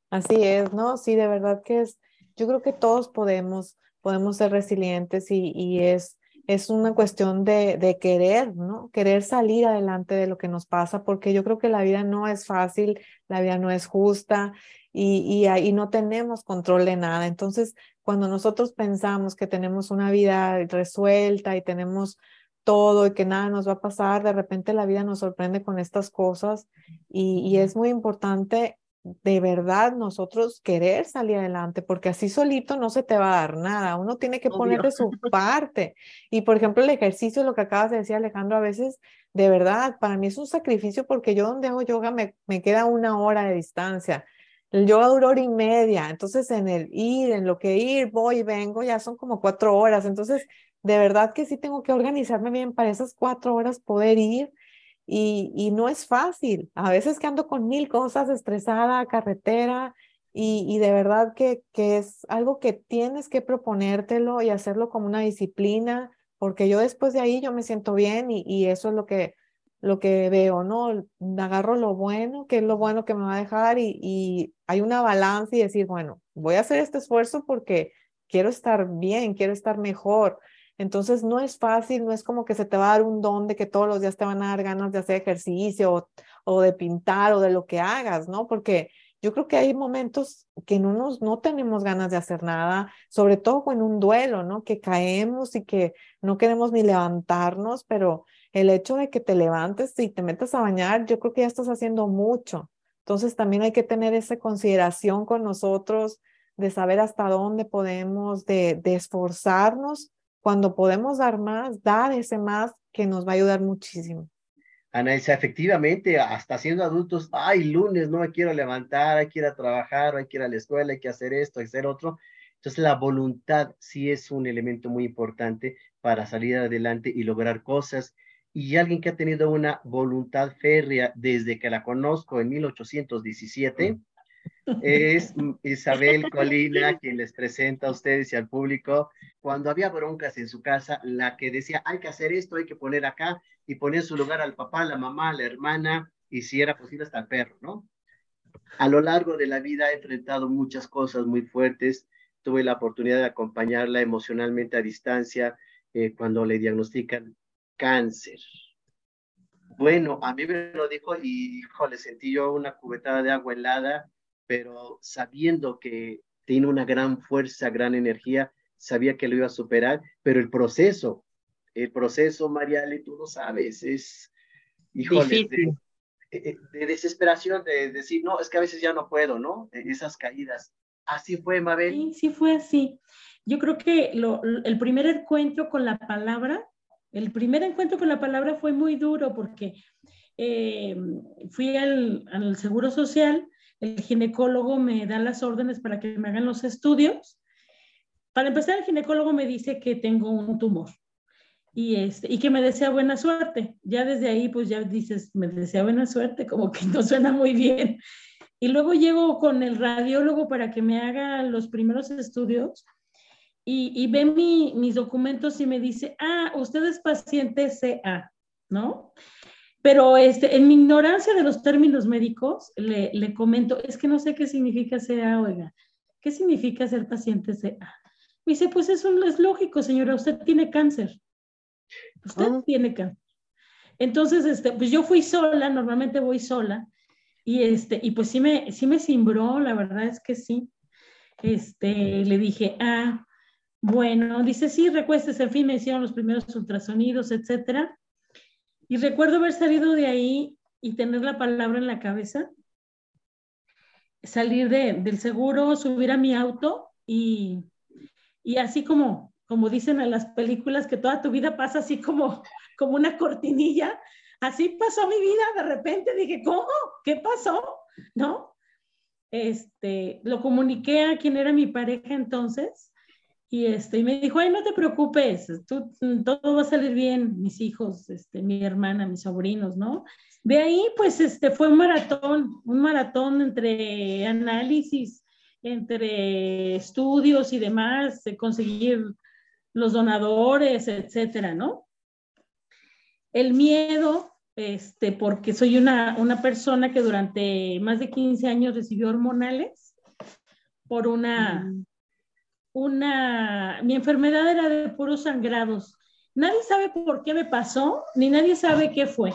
Así 0.08 0.42
es, 0.42 0.72
¿no? 0.72 0.96
Sí, 0.96 1.14
de 1.14 1.28
verdad 1.28 1.62
que 1.64 1.82
es 1.82 2.00
yo 2.37 2.46
creo 2.46 2.62
que 2.62 2.72
todos 2.72 3.08
podemos, 3.08 3.76
podemos 4.00 4.37
ser 4.37 4.52
resilientes 4.52 5.30
y, 5.30 5.52
y 5.54 5.80
es, 5.80 6.18
es 6.46 6.70
una 6.70 6.94
cuestión 6.94 7.44
de, 7.44 7.76
de, 7.76 7.99
querer, 7.99 8.56
¿no? 8.56 8.90
Querer 8.92 9.22
salir 9.22 9.66
adelante 9.66 10.14
de 10.14 10.26
lo 10.26 10.38
que 10.38 10.49
nos 10.49 10.66
pasa, 10.66 11.04
porque 11.04 11.32
yo 11.32 11.44
creo 11.44 11.58
que 11.58 11.68
la 11.68 11.82
vida 11.82 12.02
no 12.02 12.26
es 12.26 12.46
fácil, 12.46 12.99
la 13.28 13.40
vida 13.40 13.58
no 13.58 13.70
es 13.70 13.87
justa 13.87 14.52
y, 14.92 15.20
y 15.20 15.46
ahí 15.46 15.72
no 15.72 15.90
tenemos 15.90 16.42
control 16.42 16.87
de 16.87 16.96
nada. 16.96 17.26
Entonces, 17.26 17.74
cuando 18.02 18.26
nosotros 18.26 18.72
pensamos 18.72 19.37
que 19.37 19.46
tenemos 19.46 19.90
una 19.90 20.11
vida 20.11 20.59
resuelta 20.64 21.57
y 21.57 21.62
tenemos 21.62 22.18
todo 22.64 23.07
y 23.07 23.14
que 23.14 23.24
nada 23.24 23.48
nos 23.48 23.68
va 23.68 23.72
a 23.72 23.81
pasar, 23.81 24.22
de 24.24 24.33
repente 24.33 24.72
la 24.72 24.87
vida 24.87 25.05
nos 25.05 25.20
sorprende 25.20 25.62
con 25.62 25.78
estas 25.78 26.11
cosas 26.11 26.66
y, 27.09 27.40
y 27.46 27.59
es 27.59 27.76
muy 27.76 27.90
importante 27.90 28.80
de 29.02 29.40
verdad 29.40 29.94
nosotros 29.96 30.60
querer 30.62 31.06
salir 31.06 31.38
adelante, 31.38 31.82
porque 31.82 32.10
así 32.10 32.28
solito 32.28 32.76
no 32.76 32.90
se 32.90 33.02
te 33.02 33.16
va 33.16 33.32
a 33.32 33.40
dar 33.40 33.56
nada, 33.56 33.96
uno 33.96 34.16
tiene 34.16 34.40
que 34.40 34.50
poner 34.50 34.82
de 34.82 34.92
su 34.92 35.10
parte. 35.30 35.94
Y 36.30 36.42
por 36.42 36.56
ejemplo, 36.56 36.84
el 36.84 36.90
ejercicio, 36.90 37.42
lo 37.44 37.54
que 37.54 37.62
acabas 37.62 37.90
de 37.90 37.98
decir 37.98 38.16
Alejandro, 38.16 38.56
a 38.56 38.60
veces 38.60 38.98
de 39.32 39.48
verdad, 39.48 39.96
para 40.00 40.16
mí 40.16 40.26
es 40.26 40.38
un 40.38 40.46
sacrificio 40.46 41.06
porque 41.06 41.34
yo 41.34 41.46
donde 41.46 41.68
hago 41.68 41.82
yoga 41.82 42.10
me, 42.10 42.34
me 42.46 42.62
queda 42.62 42.84
una 42.84 43.18
hora 43.18 43.44
de 43.44 43.54
distancia. 43.54 44.24
El 44.72 44.86
yoga 44.86 45.06
dura 45.06 45.28
hora 45.28 45.40
y 45.40 45.48
media, 45.48 46.10
entonces 46.10 46.50
en 46.50 46.68
el 46.68 46.88
ir, 46.92 47.32
en 47.32 47.46
lo 47.46 47.58
que 47.58 47.76
ir, 47.76 48.10
voy 48.10 48.38
y 48.38 48.42
vengo, 48.42 48.82
ya 48.82 48.98
son 48.98 49.16
como 49.16 49.40
cuatro 49.40 49.76
horas. 49.76 50.04
Entonces, 50.04 50.46
de 50.82 50.98
verdad 50.98 51.32
que 51.32 51.44
sí 51.46 51.56
tengo 51.58 51.82
que 51.82 51.92
organizarme 51.92 52.50
bien 52.50 52.72
para 52.72 52.90
esas 52.90 53.14
cuatro 53.14 53.54
horas 53.54 53.80
poder 53.80 54.18
ir 54.18 54.52
y, 55.12 55.70
no 55.73 55.88
es 55.88 56.07
fácil. 56.07 56.70
A 56.75 56.90
veces 56.90 57.18
que 57.18 57.27
ando 57.27 57.49
con 57.49 57.68
mil 57.68 57.88
cosas, 57.88 58.29
estresada, 58.29 59.05
carretera, 59.07 59.94
y, 60.33 60.79
de 60.79 60.92
verdad 60.92 61.35
que, 61.35 61.62
que 61.73 61.99
es 61.99 62.25
algo 62.29 62.61
que 62.61 62.73
tienes 62.73 63.29
que 63.29 63.42
proponértelo 63.42 64.40
y 64.42 64.51
hacerlo 64.51 64.88
como 64.88 65.07
una 65.07 65.20
disciplina, 65.20 66.12
porque 66.38 66.68
yo 66.68 66.79
después 66.79 67.12
de 67.12 67.20
ahí 67.20 67.40
yo 67.40 67.53
me 67.53 67.64
siento 67.64 67.94
bien 67.94 68.31
y, 68.31 68.66
eso 68.66 68.90
es 68.90 68.94
lo 68.94 69.07
que, 69.07 69.35
lo 69.81 69.99
que 69.99 70.31
veo, 70.31 70.62
¿no? 70.62 71.05
Agarro 71.38 71.75
lo 71.75 71.96
bueno, 71.96 72.46
que 72.46 72.59
es 72.59 72.62
lo 72.62 72.77
bueno 72.77 73.05
que 73.05 73.14
me 73.14 73.25
va 73.25 73.35
a 73.35 73.40
dejar 73.40 73.79
y, 73.81 73.99
y 74.01 74.55
hay 74.68 74.81
una 74.81 75.03
balanza 75.03 75.57
y 75.57 75.62
decir, 75.62 75.87
bueno, 75.87 76.20
voy 76.35 76.55
a 76.55 76.61
hacer 76.61 76.79
este 76.79 76.99
esfuerzo 76.99 77.44
porque 77.44 77.92
quiero 78.29 78.49
estar 78.49 78.87
bien, 78.88 79.35
quiero 79.35 79.53
estar 79.53 79.79
mejor. 79.79 80.38
Entonces 80.81 81.23
no 81.23 81.40
es 81.40 81.59
fácil, 81.59 82.07
no 82.07 82.12
es 82.12 82.25
como 82.25 82.47
que 82.47 82.55
se 82.55 82.64
te 82.64 82.79
va 82.79 82.87
a 82.87 82.99
dar 82.99 83.03
un 83.03 83.21
don 83.21 83.47
de 83.47 83.55
que 83.55 83.66
todos 83.66 83.87
los 83.87 84.01
días 84.01 84.16
te 84.16 84.25
van 84.25 84.43
a 84.43 84.49
dar 84.49 84.62
ganas 84.62 84.93
de 84.93 84.99
hacer 85.01 85.21
ejercicio 85.21 86.09
o, 86.45 86.61
de 86.62 86.73
pintar 86.73 87.35
o 87.35 87.40
de 87.40 87.51
lo 87.51 87.66
que 87.66 87.81
hagas, 87.81 88.29
¿no? 88.29 88.47
Porque 88.47 88.90
yo 89.21 89.35
creo 89.35 89.47
que 89.47 89.59
hay 89.59 89.75
momentos 89.75 90.49
que 90.64 90.79
no 90.79 90.95
nos 90.95 91.21
no 91.21 91.40
tenemos 91.40 91.85
ganas 91.85 92.11
de 92.11 92.16
hacer 92.16 92.43
nada, 92.43 92.90
sobre 93.11 93.37
todo 93.37 93.62
en 93.73 93.83
un 93.83 94.01
duelo, 94.01 94.43
¿no? 94.43 94.64
Que 94.64 94.81
caemos 94.81 95.55
y 95.55 95.66
que 95.66 95.93
no 96.23 96.38
queremos 96.38 96.73
ni 96.73 96.83
levantarnos, 96.83 97.85
pero 97.85 98.25
el 98.55 98.71
hecho 98.71 98.97
de 98.97 99.11
que 99.11 99.21
te 99.21 99.35
levantes 99.35 99.93
y 99.99 100.09
te 100.09 100.23
metas 100.23 100.55
a 100.55 100.62
bañar, 100.62 101.05
yo 101.05 101.21
creo 101.21 101.35
que 101.35 101.43
ya 101.43 101.47
estás 101.47 101.69
haciendo 101.69 102.09
mucho. 102.09 102.71
Entonces 103.01 103.37
también 103.37 103.64
hay 103.64 103.73
que 103.73 103.83
tener 103.83 104.14
esa 104.14 104.38
consideración 104.38 105.27
con 105.27 105.43
nosotros 105.43 106.23
de 106.57 106.71
saber 106.71 107.01
hasta 107.01 107.29
dónde 107.29 107.66
podemos, 107.66 108.47
de, 108.47 108.81
de 108.83 108.95
esforzarnos 108.95 110.11
cuando 110.40 110.74
podemos 110.74 111.18
dar 111.18 111.38
más, 111.38 111.83
dar 111.83 112.12
ese 112.12 112.38
más 112.38 112.72
que 112.92 113.07
nos 113.07 113.26
va 113.26 113.33
a 113.33 113.35
ayudar 113.37 113.61
muchísimo. 113.61 114.29
Ana 114.92 115.14
efectivamente, 115.14 116.18
hasta 116.18 116.59
siendo 116.59 116.83
adultos, 116.83 117.29
ay, 117.33 117.64
lunes 117.64 118.11
no 118.11 118.18
me 118.18 118.33
quiero 118.33 118.53
levantar, 118.53 119.18
hay 119.18 119.29
que 119.29 119.38
ir 119.38 119.44
a 119.44 119.55
trabajar, 119.55 120.16
hay 120.16 120.26
que 120.26 120.38
ir 120.38 120.42
a 120.42 120.48
la 120.48 120.57
escuela, 120.57 120.92
hay 120.92 120.98
que 120.98 121.09
hacer 121.09 121.33
esto, 121.33 121.61
hay 121.61 121.66
que 121.66 121.68
hacer 121.68 121.87
otro. 121.87 122.18
Entonces, 122.57 122.79
la 122.79 122.96
voluntad 122.96 123.74
sí 123.79 124.11
es 124.11 124.31
un 124.31 124.46
elemento 124.46 124.90
muy 124.90 125.05
importante 125.05 125.76
para 126.00 126.26
salir 126.26 126.57
adelante 126.57 127.12
y 127.14 127.22
lograr 127.22 127.62
cosas. 127.62 128.14
Y 128.53 128.76
alguien 128.76 129.00
que 129.00 129.11
ha 129.11 129.16
tenido 129.16 129.50
una 129.50 129.81
voluntad 129.85 130.53
férrea 130.59 131.12
desde 131.14 131.61
que 131.61 131.70
la 131.70 131.85
conozco 131.85 132.40
en 132.40 132.48
1817 132.48 133.98
es 134.83 135.35
Isabel 135.62 136.29
Colina 136.31 136.98
quien 136.98 137.16
les 137.16 137.33
presenta 137.33 137.87
a 137.87 137.90
ustedes 137.92 138.33
y 138.33 138.37
al 138.37 138.48
público 138.48 139.11
cuando 139.40 139.70
había 139.70 139.88
broncas 139.88 140.37
en 140.38 140.48
su 140.48 140.62
casa, 140.62 141.00
la 141.03 141.37
que 141.37 141.50
decía, 141.50 141.83
hay 141.85 141.98
que 141.98 142.09
hacer 142.09 142.33
esto, 142.33 142.57
hay 142.57 142.66
que 142.66 142.76
poner 142.76 143.07
acá 143.07 143.42
y 143.66 143.76
poner 143.76 144.00
en 144.00 144.07
su 144.07 144.16
lugar 144.16 144.40
al 144.40 144.55
papá, 144.55 144.85
la 144.85 144.96
mamá, 144.96 145.33
la 145.33 145.44
hermana 145.44 146.12
y 146.29 146.42
si 146.42 146.61
era 146.61 146.76
posible 146.76 147.05
hasta 147.05 147.20
el 147.20 147.26
perro, 147.26 147.57
¿no? 147.61 147.88
A 148.79 148.88
lo 148.88 149.00
largo 149.00 149.37
de 149.37 149.46
la 149.46 149.61
vida 149.61 149.90
he 149.90 149.94
enfrentado 149.94 150.48
muchas 150.48 150.88
cosas 150.88 151.26
muy 151.26 151.42
fuertes. 151.42 152.07
Tuve 152.42 152.64
la 152.64 152.74
oportunidad 152.74 153.18
de 153.18 153.26
acompañarla 153.26 154.00
emocionalmente 154.00 154.76
a 154.76 154.83
distancia 154.83 155.59
eh, 155.94 156.14
cuando 156.14 156.44
le 156.44 156.59
diagnostican 156.59 157.37
cáncer. 157.76 158.38
Bueno, 159.79 160.20
a 160.22 160.35
mí 160.35 160.46
me 160.46 160.72
lo 160.72 160.88
dijo 160.88 161.16
y, 161.16 161.62
le 161.90 161.96
sentí 161.96 162.33
yo 162.35 162.53
una 162.53 162.76
cubetada 162.76 163.22
de 163.22 163.31
agua 163.31 163.55
helada 163.55 164.11
pero 164.50 164.98
sabiendo 165.00 165.79
que 165.79 166.22
tiene 166.44 166.66
una 166.66 166.85
gran 166.85 167.22
fuerza, 167.22 167.70
gran 167.70 167.94
energía, 167.94 168.53
sabía 168.81 169.16
que 169.16 169.29
lo 169.29 169.37
iba 169.37 169.47
a 169.47 169.51
superar, 169.51 170.01
pero 170.23 170.40
el 170.40 170.51
proceso, 170.51 171.25
el 171.75 171.93
proceso, 171.93 172.49
Mariale, 172.49 173.01
tú 173.01 173.14
lo 173.16 173.27
sabes, 173.27 173.83
es, 173.83 174.33
híjole, 174.95 175.47
de, 176.31 176.59
de, 176.73 176.87
desesperación, 176.87 177.62
de 177.62 177.93
decir, 177.93 178.23
no, 178.25 178.40
es 178.40 178.49
que 178.49 178.57
a 178.57 178.62
veces 178.62 178.81
ya 178.81 178.93
no 178.93 179.09
puedo, 179.09 179.38
¿no? 179.38 179.69
E, 179.73 179.83
esas 179.90 180.16
caídas. 180.16 180.73
Así 181.05 181.37
fue, 181.37 181.61
Mabel. 181.61 181.93
Sí, 181.93 182.14
sí 182.14 182.31
fue 182.31 182.55
así. 182.57 182.99
Yo 183.45 183.59
creo 183.59 183.77
que 183.77 184.12
lo, 184.14 184.40
el 184.43 184.79
primer 184.79 185.07
encuentro 185.07 185.69
con 185.69 185.85
la 185.85 185.99
palabra, 185.99 186.66
el 187.12 187.33
primer 187.33 187.62
encuentro 187.62 187.99
con 187.99 188.09
la 188.09 188.21
palabra 188.21 188.57
fue 188.57 188.73
muy 188.73 188.97
duro 188.97 189.35
porque 189.35 189.75
eh, 190.38 190.97
fui 191.51 191.77
al, 191.77 192.25
al 192.33 192.57
Seguro 192.57 192.90
Social 192.90 193.47
el 193.81 194.01
ginecólogo 194.01 194.79
me 194.79 195.07
da 195.07 195.19
las 195.19 195.43
órdenes 195.43 195.81
para 195.81 196.01
que 196.01 196.19
me 196.19 196.29
hagan 196.29 196.45
los 196.45 196.64
estudios. 196.64 197.39
Para 198.33 198.49
empezar, 198.49 198.79
el 198.79 198.85
ginecólogo 198.85 199.33
me 199.33 199.47
dice 199.47 199.81
que 199.81 199.97
tengo 199.97 200.31
un 200.31 200.59
tumor 200.59 200.90
y, 201.73 201.97
este, 201.97 202.33
y 202.33 202.38
que 202.38 202.51
me 202.51 202.62
desea 202.62 202.90
buena 202.90 203.16
suerte. 203.16 203.75
Ya 203.83 204.05
desde 204.05 204.29
ahí, 204.29 204.49
pues 204.49 204.69
ya 204.69 204.83
dices, 204.83 205.31
me 205.35 205.49
desea 205.49 205.83
buena 205.83 206.07
suerte, 206.07 206.47
como 206.47 206.71
que 206.71 206.85
no 206.87 207.03
suena 207.03 207.33
muy 207.33 207.53
bien. 207.53 207.99
Y 208.61 208.69
luego 208.69 208.93
llego 208.93 209.38
con 209.38 209.62
el 209.62 209.77
radiólogo 209.77 210.47
para 210.47 210.71
que 210.71 210.83
me 210.83 211.01
haga 211.01 211.43
los 211.43 211.69
primeros 211.69 212.11
estudios 212.11 212.85
y, 213.64 213.93
y 213.95 214.07
ve 214.07 214.25
mi, 214.25 214.75
mis 214.77 214.95
documentos 214.95 215.61
y 215.61 215.66
me 215.66 215.81
dice, 215.81 216.14
ah, 216.19 216.53
usted 216.57 216.85
es 216.85 217.01
paciente 217.01 217.71
CA, 217.81 218.31
¿no? 218.69 219.12
Pero 219.83 220.19
este, 220.19 220.57
en 220.57 220.69
mi 220.69 220.75
ignorancia 220.75 221.35
de 221.35 221.43
los 221.43 221.62
términos 221.62 222.07
médicos, 222.07 222.71
le, 222.77 223.11
le 223.14 223.33
comento, 223.33 223.83
es 223.83 223.97
que 223.97 224.09
no 224.09 224.19
sé 224.19 224.35
qué 224.35 224.47
significa 224.47 224.99
CA, 224.99 225.40
oiga, 225.40 225.73
¿qué 226.21 226.31
significa 226.31 226.87
ser 226.87 227.09
paciente 227.09 227.55
CA? 227.59 227.99
Me 228.46 228.53
dice, 228.53 228.68
pues 228.68 228.88
eso 228.88 229.11
no 229.11 229.26
es 229.26 229.38
lógico, 229.38 229.83
señora, 229.83 230.14
usted 230.14 230.38
tiene 230.44 230.70
cáncer. 230.70 231.20
Usted 232.24 232.48
ah. 232.50 232.62
tiene 232.64 232.94
cáncer. 232.94 233.18
Entonces, 233.98 234.46
este, 234.46 234.72
pues 234.72 234.90
yo 234.90 235.03
fui 235.03 235.22
sola, 235.22 235.68
normalmente 235.68 236.20
voy 236.20 236.38
sola, 236.38 236.87
y, 237.44 237.62
este, 237.62 238.00
y 238.03 238.12
pues 238.12 238.29
sí 238.29 238.40
me, 238.40 238.72
sí 238.72 238.87
me 238.87 238.98
cimbró, 238.98 239.61
la 239.61 239.74
verdad 239.74 240.05
es 240.05 240.20
que 240.20 240.35
sí. 240.35 240.70
Este, 241.42 242.24
le 242.24 242.38
dije, 242.38 242.76
ah, 242.81 243.26
bueno, 243.83 244.42
dice, 244.42 244.68
sí, 244.68 244.88
recuéstese, 244.88 245.44
en 245.44 245.50
fin, 245.50 245.66
me 245.66 245.74
hicieron 245.74 246.03
los 246.03 246.12
primeros 246.12 246.55
ultrasonidos, 246.55 247.31
etcétera. 247.31 247.98
Y 248.88 248.96
recuerdo 248.96 249.37
haber 249.37 249.53
salido 249.53 249.92
de 249.92 250.07
ahí 250.07 250.59
y 250.81 250.96
tener 250.96 251.22
la 251.22 251.38
palabra 251.38 251.79
en 251.79 251.87
la 251.87 251.98
cabeza, 251.98 252.50
salir 254.22 254.68
de, 254.68 254.94
del 254.94 255.18
seguro, 255.18 255.76
subir 255.76 256.11
a 256.11 256.16
mi 256.16 256.35
auto 256.35 256.88
y, 257.07 257.64
y 258.42 258.57
así 258.59 258.85
como 258.85 259.31
como 259.50 259.68
dicen 259.68 260.00
en 260.00 260.12
las 260.12 260.26
películas, 260.26 260.87
que 260.87 260.96
toda 260.96 261.20
tu 261.22 261.33
vida 261.33 261.57
pasa 261.57 261.81
así 261.81 262.00
como, 262.00 262.40
como 262.79 262.92
una 262.92 263.18
cortinilla. 263.18 264.00
Así 264.40 264.76
pasó 264.79 265.09
mi 265.09 265.20
vida, 265.20 265.42
de 265.57 265.74
repente 265.74 266.14
dije, 266.14 266.40
¿cómo? 266.44 266.68
¿Qué 267.03 267.16
pasó? 267.16 267.61
¿No? 268.14 268.55
Este, 269.33 270.20
lo 270.22 270.40
comuniqué 270.40 271.03
a 271.03 271.18
quien 271.18 271.37
era 271.37 271.53
mi 271.53 271.66
pareja 271.66 272.14
entonces 272.14 272.92
y, 273.48 273.66
este, 273.66 273.98
y 273.98 274.05
me 274.05 274.20
dijo, 274.20 274.38
ay, 274.38 274.50
no 274.50 274.62
te 274.62 274.72
preocupes, 274.72 275.48
tú, 275.66 275.90
todo 276.24 276.55
va 276.55 276.62
a 276.62 276.64
salir 276.64 276.94
bien, 276.94 277.42
mis 277.42 277.61
hijos, 277.61 278.09
este, 278.09 278.42
mi 278.42 278.64
hermana, 278.64 279.09
mis 279.09 279.22
sobrinos, 279.22 279.76
¿no? 279.76 280.05
De 280.44 280.59
ahí, 280.59 280.87
pues, 280.96 281.18
este, 281.18 281.50
fue 281.50 281.66
un 281.66 281.79
maratón, 281.79 282.62
un 282.64 282.81
maratón 282.81 283.40
entre 283.40 284.24
análisis, 284.29 285.19
entre 285.62 286.77
estudios 286.77 287.53
y 287.53 287.59
demás, 287.59 288.25
de 288.25 288.37
conseguir 288.37 289.05
los 289.73 289.92
donadores, 289.92 290.88
etcétera, 290.88 291.55
¿no? 291.55 291.87
El 293.33 293.55
miedo, 293.55 294.33
este, 294.57 295.12
porque 295.12 295.53
soy 295.53 295.77
una, 295.77 296.16
una 296.18 296.42
persona 296.42 296.92
que 296.92 297.03
durante 297.03 297.79
más 297.81 297.99
de 298.01 298.11
15 298.11 298.49
años 298.49 298.75
recibió 298.75 299.09
hormonales 299.09 299.94
por 300.88 301.07
una, 301.07 301.64
mm. 301.64 301.85
una, 302.73 303.81
mi 303.85 303.94
enfermedad 303.94 304.51
era 304.51 304.68
de 304.68 304.88
puros 304.88 305.23
sangrados. 305.23 305.96
Nadie 306.35 306.62
sabe 306.68 306.90
por 306.90 307.23
qué 307.23 307.35
me 307.35 307.44
pasó, 307.44 308.05
ni 308.16 308.29
nadie 308.29 308.57
sabe 308.57 308.92
qué 308.92 309.07
fue. 309.07 309.33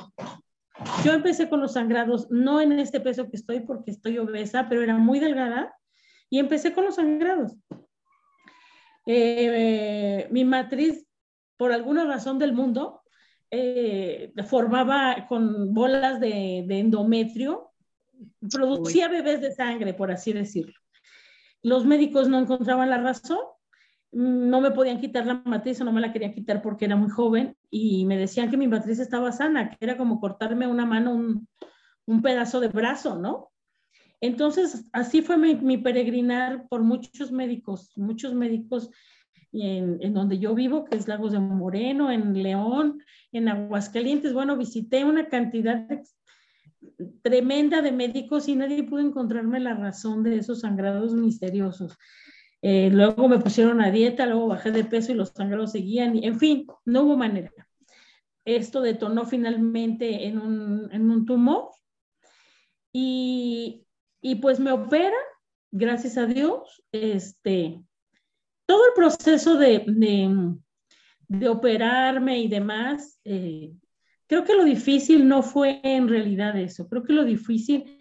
Yo 1.06 1.14
empecé 1.14 1.48
con 1.48 1.62
los 1.62 1.74
sangrados, 1.74 2.30
no 2.30 2.60
en 2.60 2.74
este 2.74 3.00
peso 3.00 3.30
que 3.30 3.38
estoy 3.38 3.62
porque 3.62 3.92
estoy 3.92 4.18
obesa, 4.18 4.68
pero 4.68 4.82
era 4.82 4.98
muy 4.98 5.20
delgada, 5.20 5.74
y 6.30 6.40
empecé 6.40 6.74
con 6.74 6.86
los 6.86 6.96
sangrados. 6.96 7.54
Eh, 9.06 10.28
mi 10.32 10.46
matriz, 10.46 11.06
por 11.58 11.72
alguna 11.72 12.06
razón 12.06 12.40
del 12.40 12.54
mundo, 12.54 13.02
eh, 13.52 14.34
formaba 14.48 15.28
con 15.28 15.74
bolas 15.74 16.20
de, 16.20 16.66
endometrio, 16.68 17.72
producía 18.52 19.08
bebés 19.08 19.42
de 19.42 19.52
sangre, 19.52 19.94
por 19.94 20.12
así 20.12 20.34
decirlo. 20.34 20.74
Los 21.62 21.86
médicos 21.86 22.28
no 22.28 22.40
encontraban 22.40 22.90
la 22.90 22.98
razón, 22.98 23.40
no 24.12 24.62
me 24.62 24.72
podían 24.72 25.00
quitar 25.00 25.26
la 25.26 25.42
matriz 25.46 25.82
o 25.82 25.84
no 25.84 25.92
me 25.92 26.02
la 26.02 26.14
querían 26.14 26.34
quitar 26.34 26.62
porque 26.62 26.86
era 26.86 26.96
muy 26.96 27.10
joven 27.10 27.58
y 27.70 28.06
me 28.06 28.18
decían 28.18 28.50
que 28.50 28.58
mi 28.58 28.68
matriz 28.68 29.00
estaba 29.00 29.32
sana, 29.32 29.70
que 29.70 29.78
era 29.80 29.98
como 29.98 30.20
cortarme 30.20 30.68
una 30.68 30.86
mano, 30.86 31.14
un, 31.14 31.48
un 32.06 32.22
pedazo 32.22 32.60
de 32.60 32.70
brazo, 32.70 33.18
¿no? 33.18 33.52
Entonces, 34.26 34.86
así 34.92 35.22
fue 35.22 35.38
mi, 35.38 35.78
peregrinar 35.78 36.68
por 36.68 36.82
muchos 36.82 37.32
médicos, 37.32 37.92
muchos 37.96 38.34
médicos 38.34 38.90
en, 39.52 40.00
en, 40.02 40.14
donde 40.14 40.40
yo 40.40 40.56
vivo, 40.56 40.86
que 40.86 40.98
es 40.98 41.08
Lagos 41.08 41.32
de 41.32 41.40
Moreno, 41.40 42.12
en 42.12 42.42
León, 42.42 43.04
en 43.32 43.48
Aguascalientes. 43.48 44.34
Bueno, 44.34 44.58
visité 44.58 45.06
una 45.06 45.28
cantidad 45.28 45.88
tremenda 47.22 47.82
de 47.82 47.92
médicos 47.92 48.48
y 48.48 48.56
nadie 48.56 48.84
pudo 48.84 49.02
encontrarme 49.02 49.60
la 49.60 49.76
razón 49.76 50.24
de 50.24 50.38
esos 50.38 50.62
sangrados 50.62 51.14
misteriosos. 51.14 51.98
Eh, 52.62 52.90
luego 52.92 53.28
me 53.28 53.40
pusieron 53.40 53.82
a 53.82 53.92
dieta, 53.92 54.26
luego 54.26 54.48
bajé 54.48 54.72
de 54.72 54.86
peso 54.86 55.12
y 55.12 55.16
los 55.16 55.30
sangrados 55.30 55.72
seguían. 55.72 56.18
en 56.24 56.40
fin, 56.40 56.66
no 56.84 57.04
hubo 57.04 57.16
manera. 57.18 57.52
Esto 58.44 58.82
detonó 58.82 59.26
finalmente 59.26 60.26
en 60.26 60.40
un, 60.40 60.90
en 60.92 61.10
un 61.10 61.26
tumor 61.26 61.70
y, 62.92 63.85
y 64.28 64.34
pues 64.34 64.60
me 64.60 64.72
opera, 64.72 65.16
gracias 65.72 66.18
a 66.18 66.26
Dios, 66.26 66.84
este, 66.92 67.80
todo 68.66 68.88
el 68.88 68.94
proceso 68.96 69.56
de, 69.56 69.86
de, 71.28 71.48
operarme 71.48 72.40
y 72.40 72.48
demás, 72.48 73.20
eh, 73.24 73.72
creo 74.26 74.44
que 74.44 74.56
lo 74.56 74.64
difícil 74.64 75.28
no 75.28 75.44
fue 75.44 75.80
en 75.84 76.08
realidad 76.08 76.58
eso, 76.58 76.90
creo 76.90 77.04
que 77.04 77.14
lo 77.14 77.24
difícil 77.24 78.00